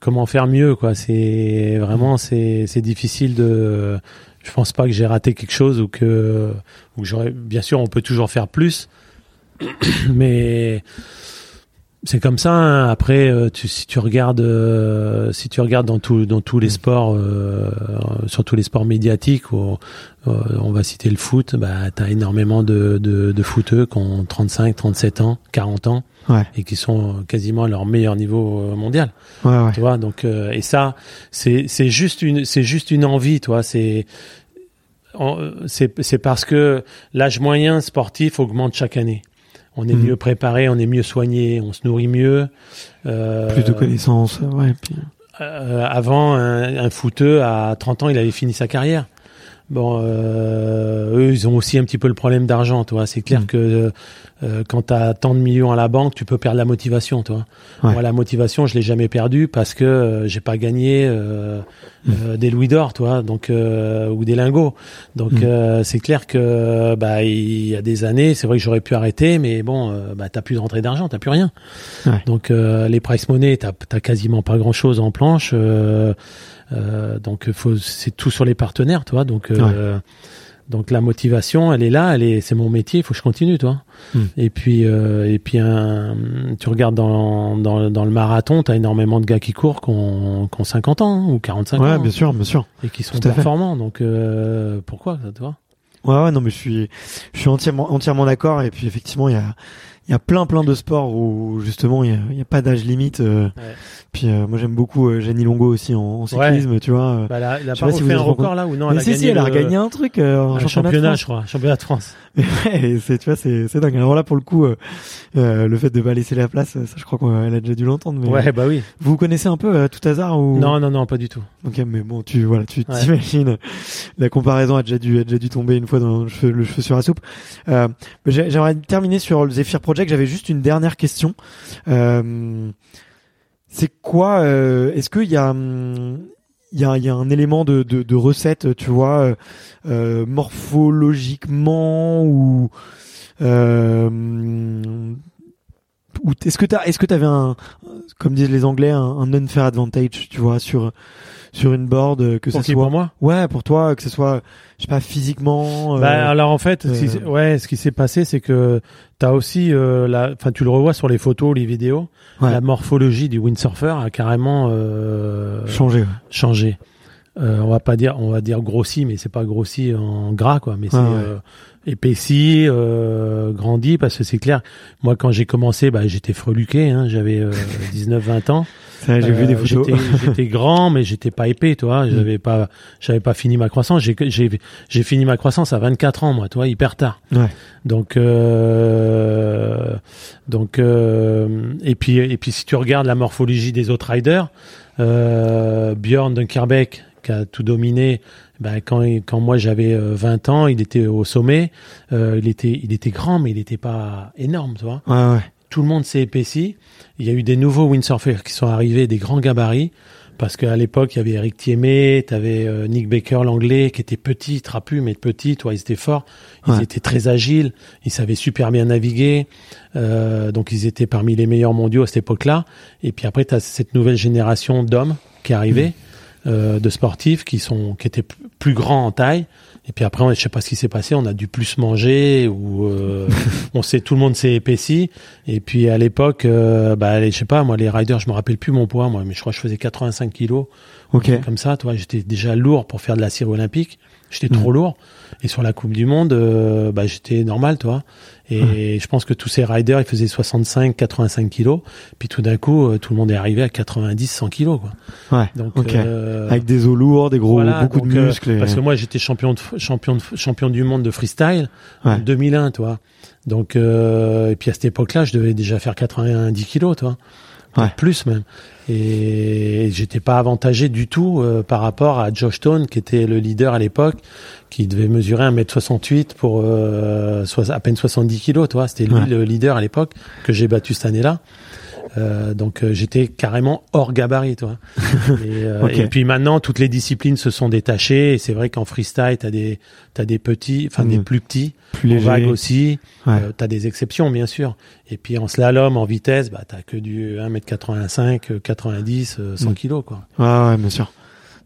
[0.00, 0.94] comment faire mieux, quoi.
[0.94, 3.98] C'est vraiment, c'est, c'est difficile de,
[4.42, 6.52] je pense pas que j'ai raté quelque chose ou que,
[6.96, 8.88] ou que j'aurais, bien sûr, on peut toujours faire plus,
[10.12, 10.82] mais
[12.04, 12.52] c'est comme ça.
[12.52, 12.88] hein.
[12.88, 16.70] Après, euh, tu, si tu regardes, euh, si tu regardes dans tout, dans tous les
[16.70, 17.70] sports, euh,
[18.26, 19.76] sur tous les sports médiatiques, où,
[20.26, 24.24] euh, on va citer le foot, bah, t'as énormément de, de, de footeux qui ont
[24.24, 26.44] 35, 37 ans, 40 ans, Ouais.
[26.56, 29.10] et qui sont quasiment à leur meilleur niveau euh, mondial
[29.44, 29.72] Ouais, ouais.
[29.72, 30.94] tu vois donc euh, et ça
[31.30, 34.04] c'est c'est juste une c'est juste une envie toi c'est
[35.66, 36.84] c'est parce que
[37.14, 39.22] l'âge moyen sportif augmente chaque année
[39.76, 42.48] on est mieux préparé on est mieux soigné on se nourrit mieux
[43.06, 44.74] euh, Plus de connaissances, ouais.
[44.80, 44.94] puis-
[45.40, 49.06] euh, avant un, un footeux à 30 ans il avait fini sa carrière
[49.70, 53.06] Bon, euh, eux, ils ont aussi un petit peu le problème d'argent, toi.
[53.06, 53.46] C'est clair Mm.
[53.46, 53.92] que
[54.42, 57.22] euh, quand tu as tant de millions à la banque, tu peux perdre la motivation,
[57.22, 57.44] toi.
[57.82, 57.92] Ouais.
[57.92, 61.60] Moi, la motivation, je l'ai jamais perdue parce que euh, j'ai pas gagné euh,
[62.06, 62.12] Mm.
[62.24, 64.74] euh, des louis d'or, toi, donc euh, ou des lingots.
[65.16, 65.42] Donc, Mm.
[65.44, 68.94] euh, c'est clair que bah il y a des années, c'est vrai que j'aurais pu
[68.94, 71.50] arrêter, mais bon, bah t'as plus de rentrée d'argent, t'as plus rien.
[72.06, 72.22] Ouais.
[72.24, 75.50] Donc, euh, les price money, t'as t'as quasiment pas grand chose en planche.
[75.52, 76.14] euh,
[76.72, 79.24] euh, donc faut c'est tout sur les partenaires, toi.
[79.24, 79.98] Donc euh,
[80.70, 83.22] donc la motivation, elle est là, elle est c'est mon métier, il faut que je
[83.22, 83.82] continue, toi.
[84.14, 84.26] Hmm.
[84.36, 86.16] Et puis euh, et puis un,
[86.58, 89.90] tu regardes dans dans, dans le marathon, tu as énormément de gars qui courent qui
[89.90, 92.66] ont, qui ont 50 ans hein, ou 45 Ouais, ans bien sûr, bien sûr.
[92.84, 93.76] et qui sont performants.
[93.76, 95.56] Donc euh, pourquoi vois
[96.04, 96.88] Ouais, ouais, non, mais je suis,
[97.34, 98.62] je suis entièrement, entièrement d'accord.
[98.62, 99.54] Et puis effectivement, il y a,
[100.10, 102.84] il y a plein, plein de sports où justement il y a, a pas d'âge
[102.84, 103.20] limite.
[103.20, 103.62] euh, Ouais.
[104.12, 107.00] Puis euh, moi j'aime beaucoup euh, Jenny Longo aussi en, en cyclisme, tu vois.
[107.12, 107.26] euh.
[107.28, 108.88] bah, là, il a Je sais pas pas si vous un record là ou non
[108.88, 110.66] mais elle a si, gagné si, elle a le- regagné un truc euh, en un
[110.66, 112.14] championnat, je crois, championnat de France.
[112.36, 113.96] Ouais, c'est, tu vois, c'est, c'est dingue.
[113.96, 114.76] Alors là, pour le coup, euh,
[115.66, 118.20] le fait de pas laisser la place, ça, je crois qu'elle a déjà dû l'entendre.
[118.22, 118.82] Mais Ouais, bah oui.
[119.00, 120.58] vous vous connaissez un peu tout hasard ou?
[120.58, 121.42] Non, non, non, pas du tout.
[121.66, 123.00] Ok, mais bon, tu voilà, tu Ouais.
[123.00, 123.56] t'imagines
[124.18, 126.64] la comparaison a déjà dû a déjà dû tomber une fois dans le cheveu, le
[126.64, 127.20] cheveu sur la soupe.
[127.68, 127.88] Euh,
[128.26, 129.99] J'aimerais terminer sur le Zephyr Project.
[130.08, 131.34] J'avais juste une dernière question.
[131.88, 132.70] Euh,
[133.68, 135.54] c'est quoi euh, Est-ce qu'il y a
[136.72, 139.34] il y a, un élément de, recette, tu vois,
[139.86, 142.70] euh, morphologiquement ou
[146.22, 147.56] ou est-ce que t'as est-ce que t'avais un
[148.18, 150.92] comme disent les Anglais un, un unfair advantage, tu vois, sur
[151.52, 154.42] sur une board euh, que ça soit pour moi ouais pour toi que ce soit
[154.78, 157.76] je sais pas physiquement euh, Bah, alors en fait, ce qui- euh, ouais, ce qui
[157.76, 158.80] s'est passé, c'est que
[159.18, 162.08] t'as aussi, euh, la, enfin, tu le revois sur les photos, les vidéos,
[162.40, 162.50] Ouais.
[162.50, 165.66] la morphologie du windsurfer a carrément euh,
[166.30, 166.78] changé.
[167.38, 170.58] Euh, on va pas dire, on va dire grossi, mais c'est pas grossi en gras,
[170.60, 170.76] quoi.
[170.78, 171.36] Mais c'est Ouais, euh,
[171.86, 174.62] épaissi, euh, grandi, parce que c'est clair.
[175.02, 177.52] Moi, quand j'ai commencé, bah, j'étais freluqué, hein, j'avais euh,
[177.92, 178.66] 19-20 ans.
[179.06, 179.88] J'ai vu Euh, des photos.
[180.24, 182.08] J'étais, grand, mais j'étais pas épais, toi.
[182.08, 182.68] J'avais pas,
[183.00, 184.02] j'avais pas fini ma croissance.
[184.02, 184.50] J'ai, j'ai,
[184.88, 187.20] j'ai fini ma croissance à 24 ans, moi, toi, hyper tard.
[187.32, 187.48] Ouais.
[187.84, 189.94] Donc, euh,
[190.48, 194.48] donc, euh, et puis, et puis, si tu regardes la morphologie des autres riders,
[194.98, 198.20] euh, Björn Dunkerbeck, qui a tout dominé,
[198.60, 201.70] ben, quand, quand moi j'avais euh, 20 ans, il était au sommet.
[202.12, 205.44] Euh, il était, il était grand, mais il n'était pas énorme, tu vois Ouais ouais.
[205.70, 206.76] Tout le monde s'est épaissi.
[207.18, 209.92] Il y a eu des nouveaux windsurfers qui sont arrivés, des grands gabarits,
[210.36, 214.16] parce qu'à l'époque, il y avait Eric Thiémé, tu avais Nick Baker, l'anglais, qui était
[214.16, 216.24] petit, trapu, mais petit, toi, ils étaient forts,
[216.66, 216.82] ils Ouais.
[216.82, 217.72] étaient très agiles,
[218.06, 219.46] ils savaient super bien naviguer,
[219.96, 222.64] euh, donc ils étaient parmi les meilleurs mondiaux à cette époque-là.
[223.02, 225.92] Et puis après, tu as cette nouvelle génération d'hommes qui est arrivée,
[226.46, 228.24] euh, de sportifs qui sont qui étaient
[228.58, 229.44] plus grands en taille.
[229.90, 231.76] Et puis après, on- je sais pas ce qui s'est passé, on a dû plus
[231.76, 233.26] manger ou euh,
[233.74, 235.10] on sait tout le monde s'est épaissi.
[235.48, 238.32] Et puis à l'époque, euh, bah les- je sais pas, moi les riders, je me
[238.32, 240.66] rappelle plus mon poids, moi, mais je crois que je faisais 85 kilos,
[241.12, 241.28] Ok.
[241.44, 241.76] comme ça.
[241.76, 243.98] Toi, j'étais déjà lourd pour faire de la cire olympique.
[244.30, 244.58] J'étais Mm.
[244.60, 244.96] trop lourd.
[245.42, 248.02] Et sur la Coupe du Monde, euh, bah j'étais normal, toi.
[248.52, 251.80] Et je pense que tous ces riders, ils faisaient 65, 85 kilos.
[252.18, 255.38] Puis tout d'un coup, euh, tout le monde est arrivé à 90, 100 kilos, quoi.
[255.38, 255.48] Ouais.
[255.54, 258.50] Donc, euh, Avec des os lourds, des gros, voilà, beaucoup donc, de euh, muscles.
[258.50, 261.68] et- parce que moi, j'étais champion de, champion de, champion du monde de freestyle
[262.04, 262.20] en Ouais.
[262.20, 262.98] 2001, toi.
[263.46, 267.16] Donc, euh, et puis à cette époque-là, je devais déjà faire 90 kilos, toi.
[267.76, 267.92] Ouais.
[267.96, 268.42] Plus même.
[268.88, 273.38] Et j'étais pas avantagé du tout euh, par rapport à Josh Stone, qui était le
[273.38, 274.16] leader à l'époque,
[274.68, 278.88] qui devait mesurer 1m68 pour euh, à peine 70 kilos, toi.
[278.88, 279.26] C'était lui Ouais.
[279.26, 280.12] le leader à l'époque,
[280.44, 281.38] que j'ai battu cette année-là.
[282.18, 284.78] Euh, donc euh, j'étais carrément hors gabarit, toi.
[284.98, 288.34] et, euh, et puis maintenant, toutes les disciplines se sont détachées.
[288.34, 289.78] Et c'est vrai qu'en freestyle, t'as des,
[290.14, 291.24] t'as des petits, enfin des Mhm.
[291.24, 292.26] plus petits, plus en léger.
[292.26, 292.98] vague aussi.
[293.26, 293.34] Ouais.
[293.34, 294.76] Euh, t'as des exceptions, bien sûr.
[295.10, 299.70] Et puis en slalom, en vitesse, bah t'as que du 1m85, euh, 90, euh, 100
[299.70, 299.74] Mm.
[299.74, 300.26] kilos, quoi.
[300.38, 301.12] Ouais, ouais, bien sûr.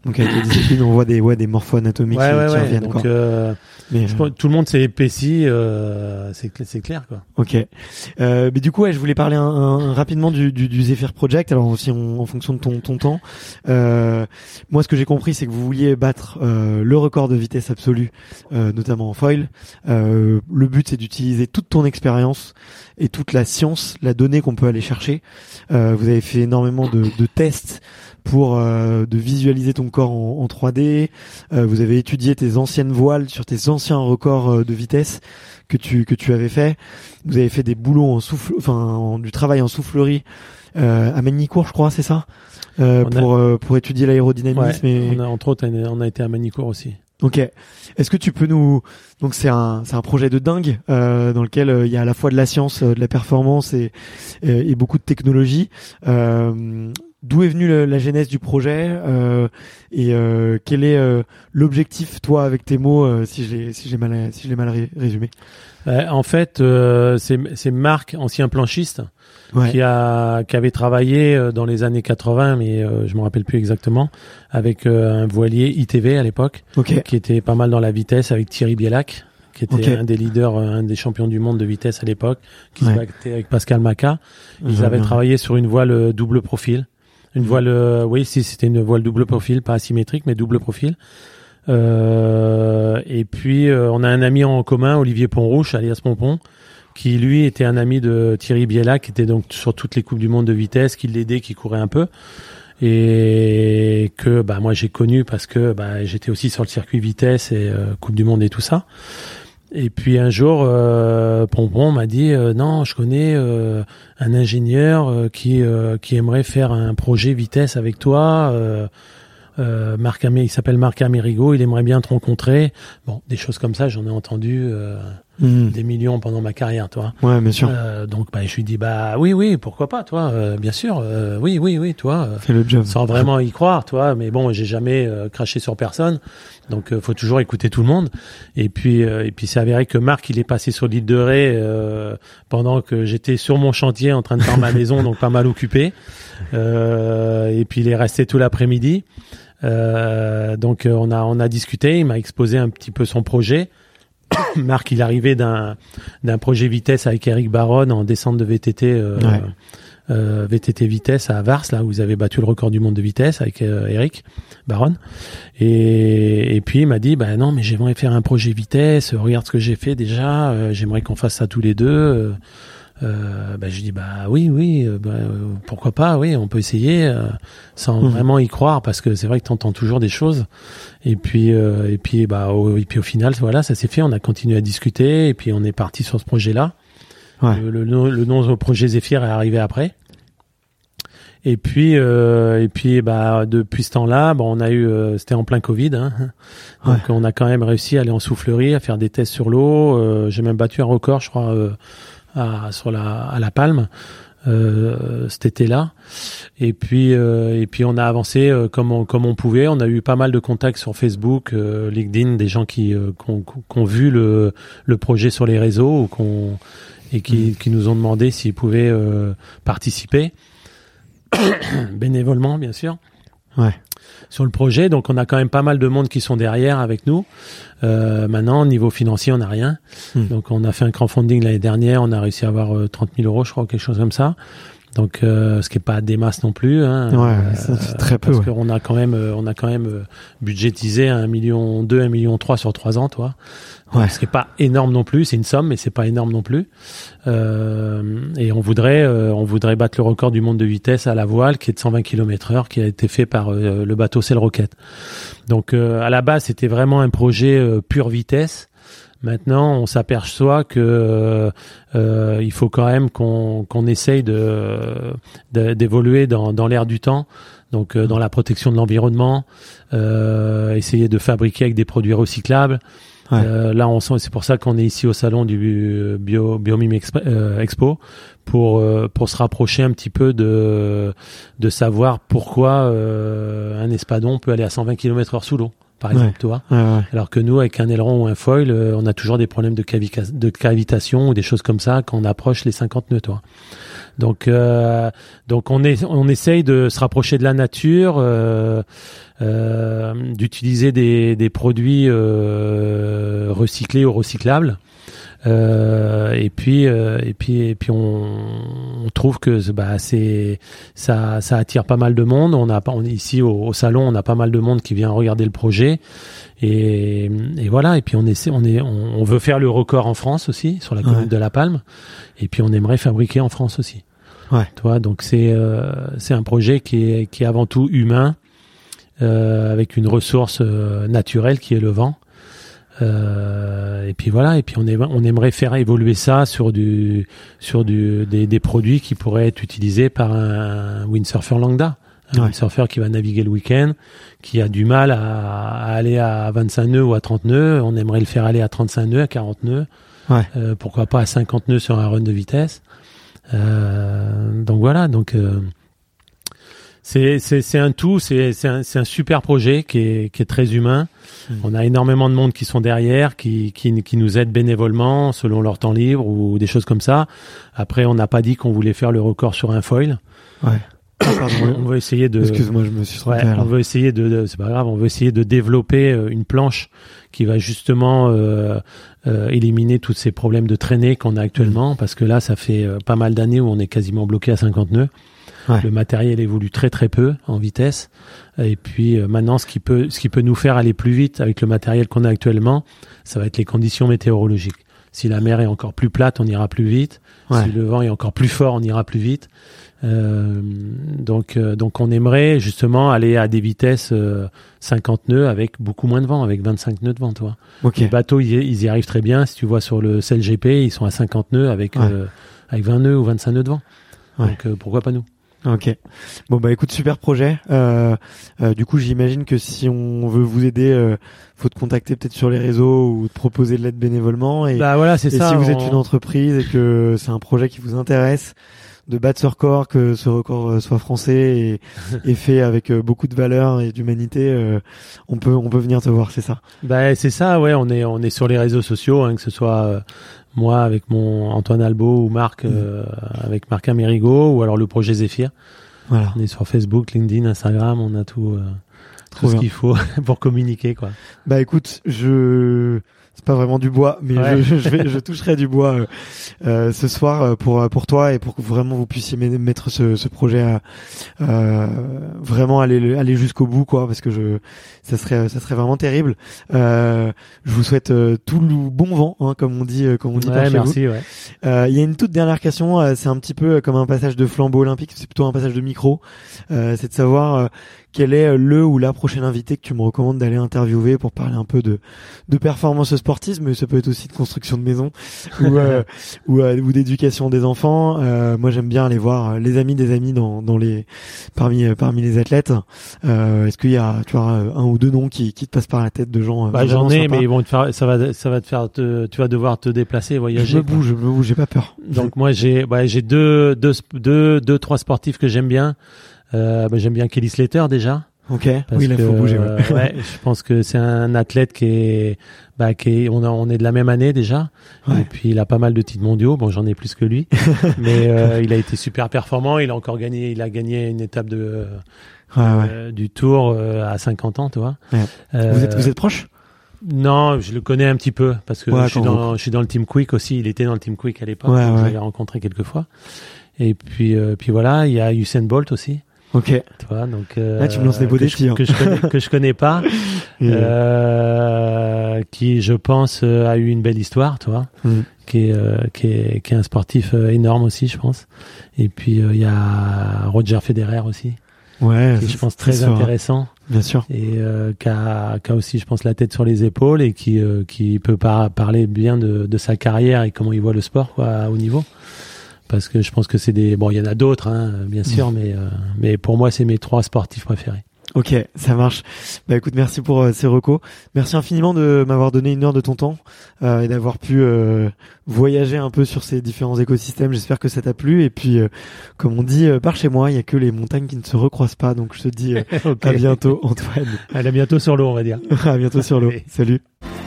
[0.05, 2.61] Donc avec les disciplines, on voit des, ouais, des morpho-anatomiques Ouais, qui, ouais, qui ouais.
[2.61, 2.83] reviennent.
[2.87, 3.01] quoi.
[3.01, 3.53] Donc euh,
[3.91, 7.07] Mais, je euh, pense que tout le monde s'est épaissi, euh, c'est cl- c'est clair,
[7.07, 7.23] quoi.
[7.37, 7.57] Ok.
[8.19, 11.11] Euh, mais du coup, ouais, je voulais parler un, un- rapidement du, du, du Zephyr
[11.13, 11.51] Project.
[11.51, 13.19] Alors aussi en, en fonction de ton, ton temps.
[13.67, 14.25] Euh,
[14.69, 17.71] moi, ce que j'ai compris, c'est que vous vouliez battre euh, le record de vitesse
[17.71, 18.11] absolue,
[18.53, 19.49] euh, notamment en foil.
[19.89, 22.53] Euh, le but, c'est d'utiliser toute ton expérience
[22.99, 25.21] et toute la science, la donnée qu'on peut aller chercher.
[25.71, 27.81] Euh, vous avez fait énormément de, de tests
[28.25, 31.09] pour euh, de visualiser ton corps en, en 3D.
[31.53, 35.21] Euh, vous avez étudié tes anciennes voiles sur tes anciens records euh, de vitesse
[35.69, 36.75] que tu que tu avais fait.
[37.25, 40.23] Vous avez fait des boulots en souffle, enfin en- du travail en soufflerie
[40.75, 42.25] euh, à Magnicourt, je crois, c'est ça,
[42.81, 44.85] euh, a- pour pour étudier l'aérodynamisme.
[44.85, 45.15] Ouais, et...
[45.15, 46.95] on a, entre autres, on a été à Manicourt aussi.
[47.21, 47.37] Ok.
[47.97, 48.81] Est-ce que tu peux nous
[49.21, 52.01] donc c'est un c'est un projet de dingue euh, dans lequel euh, il y a
[52.01, 53.93] à la fois de la science, euh, de la performance et
[54.43, 55.69] et, et beaucoup de technologie.
[57.27, 59.47] D'où est venue le- la genèse du projet euh,
[59.91, 61.23] et euh, quel est euh,
[61.53, 64.69] l'objectif toi avec tes mots euh, si j'ai si j'ai mal si je l'ai mal
[64.69, 65.31] ré- résumé.
[65.87, 69.01] Euh, en fait, euh, c'est Marc, ancien planchiste,
[69.53, 69.71] Ouais.
[69.71, 73.45] qui a qui avait travaillé euh, dans les années 80, mais euh, je me rappelle
[73.45, 74.09] plus exactement,
[74.51, 77.01] avec euh, un voilier ITV à l'époque, Ok.
[77.03, 80.57] qui était pas mal dans la vitesse avec Thierry Bielac, qui était un des leaders,
[80.57, 82.39] un des champions du monde de vitesse à l'époque,
[82.73, 82.93] qui Ouais.
[82.93, 84.19] se battait avec Pascal Maca.
[84.67, 85.05] Ils Je avaient vois.
[85.05, 86.87] travaillé sur une voile double profil.
[87.35, 90.95] Une voile, euh, oui, si c'était une voile double profil, pas asymétrique, mais double profil.
[91.67, 96.39] Euh, et puis euh, on a un ami en commun, Olivier Ponrouche, alias Pompon,
[96.93, 100.19] qui lui était un ami de Thierry Biella, qui était donc sur toutes les coupes
[100.19, 102.07] du monde de vitesse, qui l'aidait, qui courait un peu,
[102.81, 107.51] et que bah moi j'ai connu parce que bah, j'étais aussi sur le circuit vitesse
[107.51, 108.85] et euh, coupe du monde et tout ça.
[109.77, 113.83] Et puis un jour, euh, Pompon m'a dit euh, non, je connais euh,
[114.19, 115.61] un ingénieur qui
[116.01, 118.53] qui aimerait faire un projet vitesse avec toi.
[119.57, 122.71] Marc Amé, il s'appelle Marc Amerigo, il aimerait bien te rencontrer.
[123.05, 124.71] Bon, des choses comme ça, j'en ai entendu
[125.39, 125.69] Mhm.
[125.71, 127.13] des millions pendant ma carrière, toi.
[127.21, 127.67] Ouais, bien sûr.
[127.69, 130.99] Euh, donc bah, je lui dis bah oui oui pourquoi pas toi euh, bien sûr
[131.01, 132.85] euh, oui oui oui toi euh, Fais le job.
[132.85, 136.19] sans vraiment y croire toi mais bon j'ai jamais euh, craché sur personne
[136.69, 138.09] donc euh, faut toujours écouter tout le monde
[138.55, 141.15] et puis euh, et puis c'est avéré que Marc il est passé sur l'île de
[141.17, 142.15] Ré euh,
[142.49, 145.47] pendant que j'étais sur mon chantier en train de faire ma maison donc pas mal
[145.47, 145.91] occupé
[146.53, 149.03] Euh, et puis il est resté tout l'après-midi
[149.63, 153.23] Euh, donc euh, on a on a discuté il m'a exposé un petit peu son
[153.23, 153.69] projet
[154.55, 155.75] Marc, il arrivait d'un
[156.23, 159.41] d'un projet vitesse avec Eric Baron en descente de VTT euh, Ouais.
[160.09, 163.01] euh, VTT vitesse à Vars, là où vous avez battu le record du monde de
[163.01, 164.23] vitesse avec euh, Eric
[164.67, 164.95] Baron.
[165.59, 169.13] Et, et puis il m'a dit, bah non, mais j'aimerais faire un projet vitesse.
[169.13, 170.51] Regarde ce que j'ai fait déjà.
[170.51, 172.33] euh, j'aimerais qu'on fasse ça tous les deux.
[173.03, 175.27] Euh, bah, je dis bah oui oui bah, euh,
[175.67, 177.25] pourquoi pas oui on peut essayer euh,
[177.75, 178.07] sans Mhm.
[178.09, 180.45] vraiment y croire parce que c'est vrai que tu entends toujours des choses
[181.03, 184.01] et puis euh, et puis bah au, et puis au final voilà ça s'est fait
[184.01, 186.71] on a continué à discuter et puis on est parti sur ce projet là
[187.41, 187.59] Ouais.
[187.59, 189.93] le, le, nom- le nom au projet Zephyr est arrivé après
[191.43, 195.35] et puis euh, et puis bah depuis ce temps-là bon on a eu euh, c'était
[195.35, 196.13] en plein Covid hein.
[196.85, 199.49] donc on a quand même réussi à aller en soufflerie à faire des tests sur
[199.49, 201.71] l'eau Euh, j'ai même battu un record je crois euh,
[202.35, 203.87] à, sur la à la Palme
[204.47, 205.93] euh, cet été-là.
[206.59, 209.67] Et puis euh, et puis on a avancé euh, comme on, comme on pouvait.
[209.67, 213.11] On a eu pas mal de contacts sur Facebook, euh, LinkedIn, des gens qui euh,
[213.17, 214.53] qui ont vu le
[214.85, 216.57] le projet sur les réseaux ou qu'on
[217.11, 219.33] et qui qui nous ont demandé s'ils pouvaient euh,
[219.63, 220.33] participer
[221.93, 222.97] bénévolement, bien sûr
[223.57, 223.73] Ouais.
[224.29, 224.89] Sur le projet.
[224.89, 227.25] Donc on a quand même pas mal de monde qui sont derrière avec nous.
[227.83, 229.77] Euh, maintenant, niveau financier, on n'a rien.
[230.15, 230.27] Hmm.
[230.27, 232.01] Donc on a fait un crowdfunding l'année dernière.
[232.01, 234.35] On a réussi à avoir euh, 30 000 euros, je crois, quelque chose comme ça.
[234.95, 236.83] Donc euh, ce qui est pas des masses non plus.
[236.83, 238.53] Hein, Ouais, c'est très peu, Parce ouais.
[238.53, 240.03] qu'on a quand même, euh, on a quand même euh,
[240.41, 243.35] budgétisé un million deux, un million trois sur trois ans, toi.
[243.93, 244.07] Ouais.
[244.09, 245.25] Ce qui est pas énorme non plus.
[245.25, 246.69] C'est une somme, mais c'est pas énorme non plus.
[247.27, 251.15] Euh, et on voudrait, euh, on voudrait battre le record du monde de vitesse à
[251.15, 253.95] la voile, qui est de 120 km heure, qui a été fait par euh, le
[253.95, 254.71] bateau Cell Rocket.
[255.49, 258.69] Donc euh, à la base, c'était vraiment un projet euh, pure vitesse.
[259.25, 261.49] Maintenant, on s'aperçoit que euh,
[261.95, 264.77] euh, il faut quand même qu'on qu'on essaye de
[265.51, 267.25] d'évoluer dans, dans l'air du temps,
[267.71, 269.43] donc euh, dans la protection de l'environnement,
[269.93, 272.79] euh, essayer de fabriquer avec des produits recyclables.
[273.31, 273.39] Ouais.
[273.43, 276.91] Euh, là, on sent, c'est pour ça qu'on est ici au salon du Bio Biomime
[276.93, 277.97] Exp- euh, Expo
[278.45, 281.11] pour euh, pour se rapprocher un petit peu de
[281.59, 285.71] de savoir pourquoi euh, un espadon peut aller à 120 km/h sous l'eau,
[286.05, 286.33] par exemple, Ouais.
[286.39, 286.61] tu vois.
[286.69, 287.03] Ouais, ouais.
[287.13, 289.73] Alors que nous, avec un aileron ou un foil, euh, on a toujours des problèmes
[289.73, 289.81] de,
[290.51, 293.41] cavitation ou des choses comme ça quand on approche les 50 nœuds, toi.
[294.19, 295.09] Donc, euh,
[295.47, 298.83] donc on, est, on essaye de se rapprocher de la nature, euh,
[299.41, 304.77] euh, d'utiliser des, des produits euh, recyclés ou recyclables.
[305.45, 308.23] Euh, et puis euh, et puis et puis on,
[309.05, 310.59] on trouve que bah c'est
[310.95, 312.55] ça ça attire pas mal de monde.
[312.55, 315.09] On a on ici au, au salon on a pas mal de monde qui vient
[315.11, 315.99] regarder le projet.
[316.61, 317.25] Et,
[317.57, 317.97] et voilà.
[317.97, 320.79] Et puis on essaie on est on, on veut faire le record en France aussi
[320.81, 321.25] sur la commune Ouais.
[321.27, 321.81] de La Palme.
[322.39, 324.03] Et puis on aimerait fabriquer en France aussi.
[324.51, 324.67] Ouais.
[324.75, 328.35] tu vois donc c'est euh, c'est un projet qui est qui est avant tout humain
[329.21, 332.15] euh, avec une ressource euh, naturelle qui est le vent
[333.01, 337.27] euh, et puis voilà, et puis on, est, on aimerait faire évoluer ça sur du
[337.59, 341.97] sur du des, des produits qui pourraient être utilisés par un windsurfer lambda,
[342.33, 342.53] Un Ouais.
[342.53, 343.93] surfeur qui va naviguer le week-end,
[344.41, 345.19] qui a du mal à,
[345.71, 347.81] à aller à 25 nœuds ou à 30 nœuds.
[347.83, 349.85] On aimerait le faire aller à 35 nœuds, à 40 nœuds.
[350.29, 350.47] Ouais.
[350.57, 352.81] Euh, pourquoi pas à 50 nœuds sur un run de vitesse.
[353.53, 355.59] Euh, donc voilà, donc euh,
[357.07, 360.41] c'est c'est c'est un tout, c'est c'est un, c'est un super projet qui est qui
[360.41, 361.07] est très humain.
[361.63, 365.61] On a énormément de monde qui sont derrière, qui qui qui nous aident bénévolement selon
[365.61, 367.27] leur temps libre ou des choses comme ça.
[367.75, 370.17] Après, on n'a pas dit qu'on voulait faire le record sur un foil.
[370.63, 370.71] Ouais.
[371.21, 371.75] Ah, pardon.
[371.79, 373.37] On veut essayer de Excuse-moi, je me suis trompé.
[373.37, 376.27] Ouais, on veut essayer de, de- c'est pas grave, on veut essayer de développer euh,
[376.27, 376.89] une planche
[377.31, 378.79] qui va justement euh,
[379.25, 382.83] euh, éliminer tous ces problèmes de traînée qu'on a actuellement, parce que là, ça fait
[382.83, 385.07] euh, pas mal d'années où on est quasiment bloqué à 50 nœuds.
[385.69, 385.81] Ouais.
[385.83, 388.09] Le matériel évolue très très peu en vitesse,
[388.57, 391.41] et puis euh, maintenant, ce qui peut, ce qui peut nous faire aller plus vite
[391.41, 392.83] avec le matériel qu'on a actuellement,
[393.23, 394.75] ça va être les conditions météorologiques.
[395.11, 397.21] Si la mer est encore plus plate, on ira plus vite.
[397.49, 397.63] Ouais.
[397.63, 399.47] Si le vent est encore plus fort, on ira plus vite.
[400.03, 404.47] Euh, donc, euh, donc on aimerait justement aller à des vitesses euh,
[404.81, 407.55] 50 nœuds avec beaucoup moins de vent, avec 25 nœuds de vent, toi.
[407.83, 407.97] Ok.
[407.97, 409.45] Les bateaux, ils, ils y arrivent très bien.
[409.45, 412.01] Si tu vois sur le CLGP, ils sont à 50 nœuds avec Ouais.
[412.11, 412.25] euh,
[412.69, 413.81] avec 20 nœuds ou 25 nœuds de vent.
[414.37, 414.49] Ouais.
[414.49, 415.23] Donc euh, pourquoi pas nous?
[415.65, 415.95] Ok.
[416.49, 417.59] Bon bah écoute, super projet.
[417.71, 418.15] Euh,
[418.61, 421.17] euh, du coup, j'imagine que si on veut vous aider, euh,
[421.55, 424.67] faut te contacter peut-être sur les réseaux ou te proposer de l'aide bénévolement.
[424.67, 425.49] Et, Bah voilà, c'est ça.
[425.49, 428.53] si vous êtes une entreprise et que c'est un projet qui vous intéresse,
[429.07, 431.81] de battre ce record, que ce record euh, soit français et,
[432.25, 434.79] et fait avec euh, beaucoup de valeur et d'humanité, euh,
[435.27, 436.61] on peut on peut venir te voir, c'est ça?
[436.83, 437.73] Bah, c'est ça, ouais.
[437.73, 439.99] On est on est sur les réseaux sociaux, hein, que ce soit euh,
[440.55, 442.71] moi avec mon Antoine Albo ou Marc Mhm.
[442.73, 443.03] euh,
[443.33, 445.49] avec Marc Amerigo ou alors le projet Zephyr.
[446.09, 446.33] Voilà.
[446.35, 448.61] On est sur Facebook, LinkedIn, Instagram, on a tout, euh,
[449.39, 449.95] tout ce qu'il faut
[450.25, 451.09] pour communiquer, quoi.
[451.47, 452.99] Bah écoute, je
[453.35, 454.61] c'est pas vraiment du bois, mais Ouais.
[454.63, 456.05] je, je, vais, je toucherai du bois euh,
[456.65, 459.89] euh, ce soir euh, pour pour toi et pour que vraiment vous puissiez met- mettre
[459.89, 460.81] ce, ce projet à
[461.41, 461.87] euh,
[462.39, 464.59] vraiment aller le- aller jusqu'au bout quoi, parce que je
[465.03, 466.35] ça serait ça serait vraiment terrible.
[466.73, 467.31] Euh,
[467.65, 470.39] je vous souhaite euh, tout le bon vent, hein, comme on dit euh, comme on
[470.39, 470.73] dit Ouais, chez vous.
[470.73, 471.21] merci, ouais.
[471.65, 473.95] Euh, Il y a une toute dernière question, euh, c'est un petit peu euh, comme
[473.95, 476.21] un passage de flambeau olympique, c'est plutôt un passage de micro.
[476.71, 477.67] Euh, c'est de savoir euh,
[478.15, 481.33] quel est euh, le ou la prochaine invité que tu me recommandes d'aller interviewer pour
[481.33, 481.99] parler un peu de,
[482.47, 485.11] de performance sportive, mais ça peut être aussi de construction de maison
[485.61, 486.01] ou, euh,
[486.47, 488.17] ou, euh, ou d'éducation des enfants.
[488.21, 491.05] Euh, moi, j'aime bien aller voir les amis des amis dans, dans les
[491.55, 492.71] parmi parmi les athlètes.
[493.25, 495.87] Euh, Est-ce qu'il y a tu vois un ou deux noms qui, qui te passent
[495.87, 498.31] par la tête de gens Bah, j'en ai, mais ils vont te faire, ça va,
[498.33, 500.77] ça va te faire, te, tu vas devoir te déplacer, je voyager.
[500.77, 500.95] me quoi.
[500.95, 501.97] bouge, je me bouge, j'ai pas peur.
[502.07, 505.95] Donc moi j'ai, ouais, j'ai deux, deux, deux, deux, trois sportifs que j'aime bien.
[506.53, 508.23] Euh, bah, j'aime bien Kelly Slater déjà.
[508.51, 509.57] Ok, Parce oui, il faut bouger.
[509.57, 509.65] ouais.
[509.65, 512.37] euh, ouais, je pense que c'est un athlète qui est,
[512.77, 514.69] bah, qui est, on, a- on est de la même année déjà.
[515.07, 515.21] Ouais.
[515.21, 516.55] Et puis il a pas mal de titres mondiaux.
[516.55, 517.47] Bon, j'en ai plus que lui,
[517.97, 519.79] mais euh, il a été super performant.
[519.79, 521.87] Il a encore gagné, il a gagné une étape de
[522.55, 522.63] ouais.
[522.63, 524.97] euh, du Tour euh, à 50 ans, tu vois.
[525.11, 525.19] Ouais.
[525.53, 526.47] Vous êtes vous êtes proche?
[527.11, 529.81] Non, je le connais un petit peu parce que je suis dans, je suis dans
[529.81, 530.59] le team Quick aussi.
[530.59, 531.71] Il était dans le team Quick à l'époque.
[531.71, 531.99] Ouais, donc ouais.
[532.01, 533.07] Je l'avais rencontré quelques fois.
[533.79, 536.19] Et puis, euh, puis voilà, il y a Usain Bolt aussi.
[536.53, 536.65] Ok.
[536.99, 538.75] Tu vois, donc euh, Là, tu me lances des beaux que, défis, je, hein.
[538.75, 540.01] que je connais, que je connais pas,
[540.61, 545.21] euh, qui je pense euh, a eu une belle histoire, tu vois, Mm.
[545.45, 548.47] qui est, euh, qui est qui est un sportif euh, énorme aussi, je pense.
[548.97, 551.53] Et puis euh, il y a Roger Federer aussi,
[552.01, 553.13] ouais, qui est, je pense très hein.
[553.13, 554.25] intéressant Bien sûr.
[554.29, 557.33] et euh, qui, a, qui a aussi, je pense, la tête sur les épaules et
[557.33, 560.93] qui, euh, qui peut par- parler bien de, de sa carrière et comment il voit
[560.93, 562.03] le sport quoi, à haut niveau.
[562.87, 563.97] Parce que je pense que c'est des...
[563.97, 566.85] Bon, il y en a d'autres, hein, bien sûr, mais, euh, mais pour moi, c'est
[566.85, 568.03] mes trois sportifs préférés.
[568.35, 569.23] Ok, ça marche.
[569.69, 570.99] Bah écoute, merci pour euh, ces recos.
[571.35, 573.37] Merci infiniment de m'avoir donné une heure de ton temps
[573.81, 575.09] euh, et d'avoir pu euh,
[575.47, 577.53] voyager un peu sur ces différents écosystèmes.
[577.53, 578.43] J'espère que ça t'a plu.
[578.43, 578.89] Et puis, euh,
[579.37, 581.43] comme on dit euh, par chez moi, il y a que les montagnes qui ne
[581.43, 582.13] se recroisent pas.
[582.13, 582.83] Donc je te dis euh,
[583.21, 584.27] à bientôt, Antoine.
[584.53, 585.59] À bientôt sur l'eau, on va dire.
[585.85, 586.51] à bientôt sur l'eau.
[586.67, 587.01] Salut.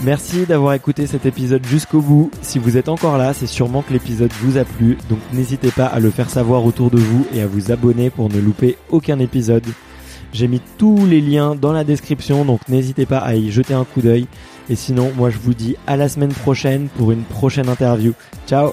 [0.05, 2.31] Merci d'avoir écouté cet épisode jusqu'au bout.
[2.41, 4.97] Si vous êtes encore là, c'est sûrement que l'épisode vous a plu.
[5.11, 8.31] Donc n'hésitez pas à le faire savoir autour de vous et à vous abonner pour
[8.31, 9.65] ne louper aucun épisode.
[10.33, 13.85] J'ai mis tous les liens dans la description, donc n'hésitez pas à y jeter un
[13.85, 14.27] coup d'œil.
[14.71, 18.13] Et sinon, moi je vous dis à la semaine prochaine pour une prochaine interview.
[18.47, 18.73] Ciao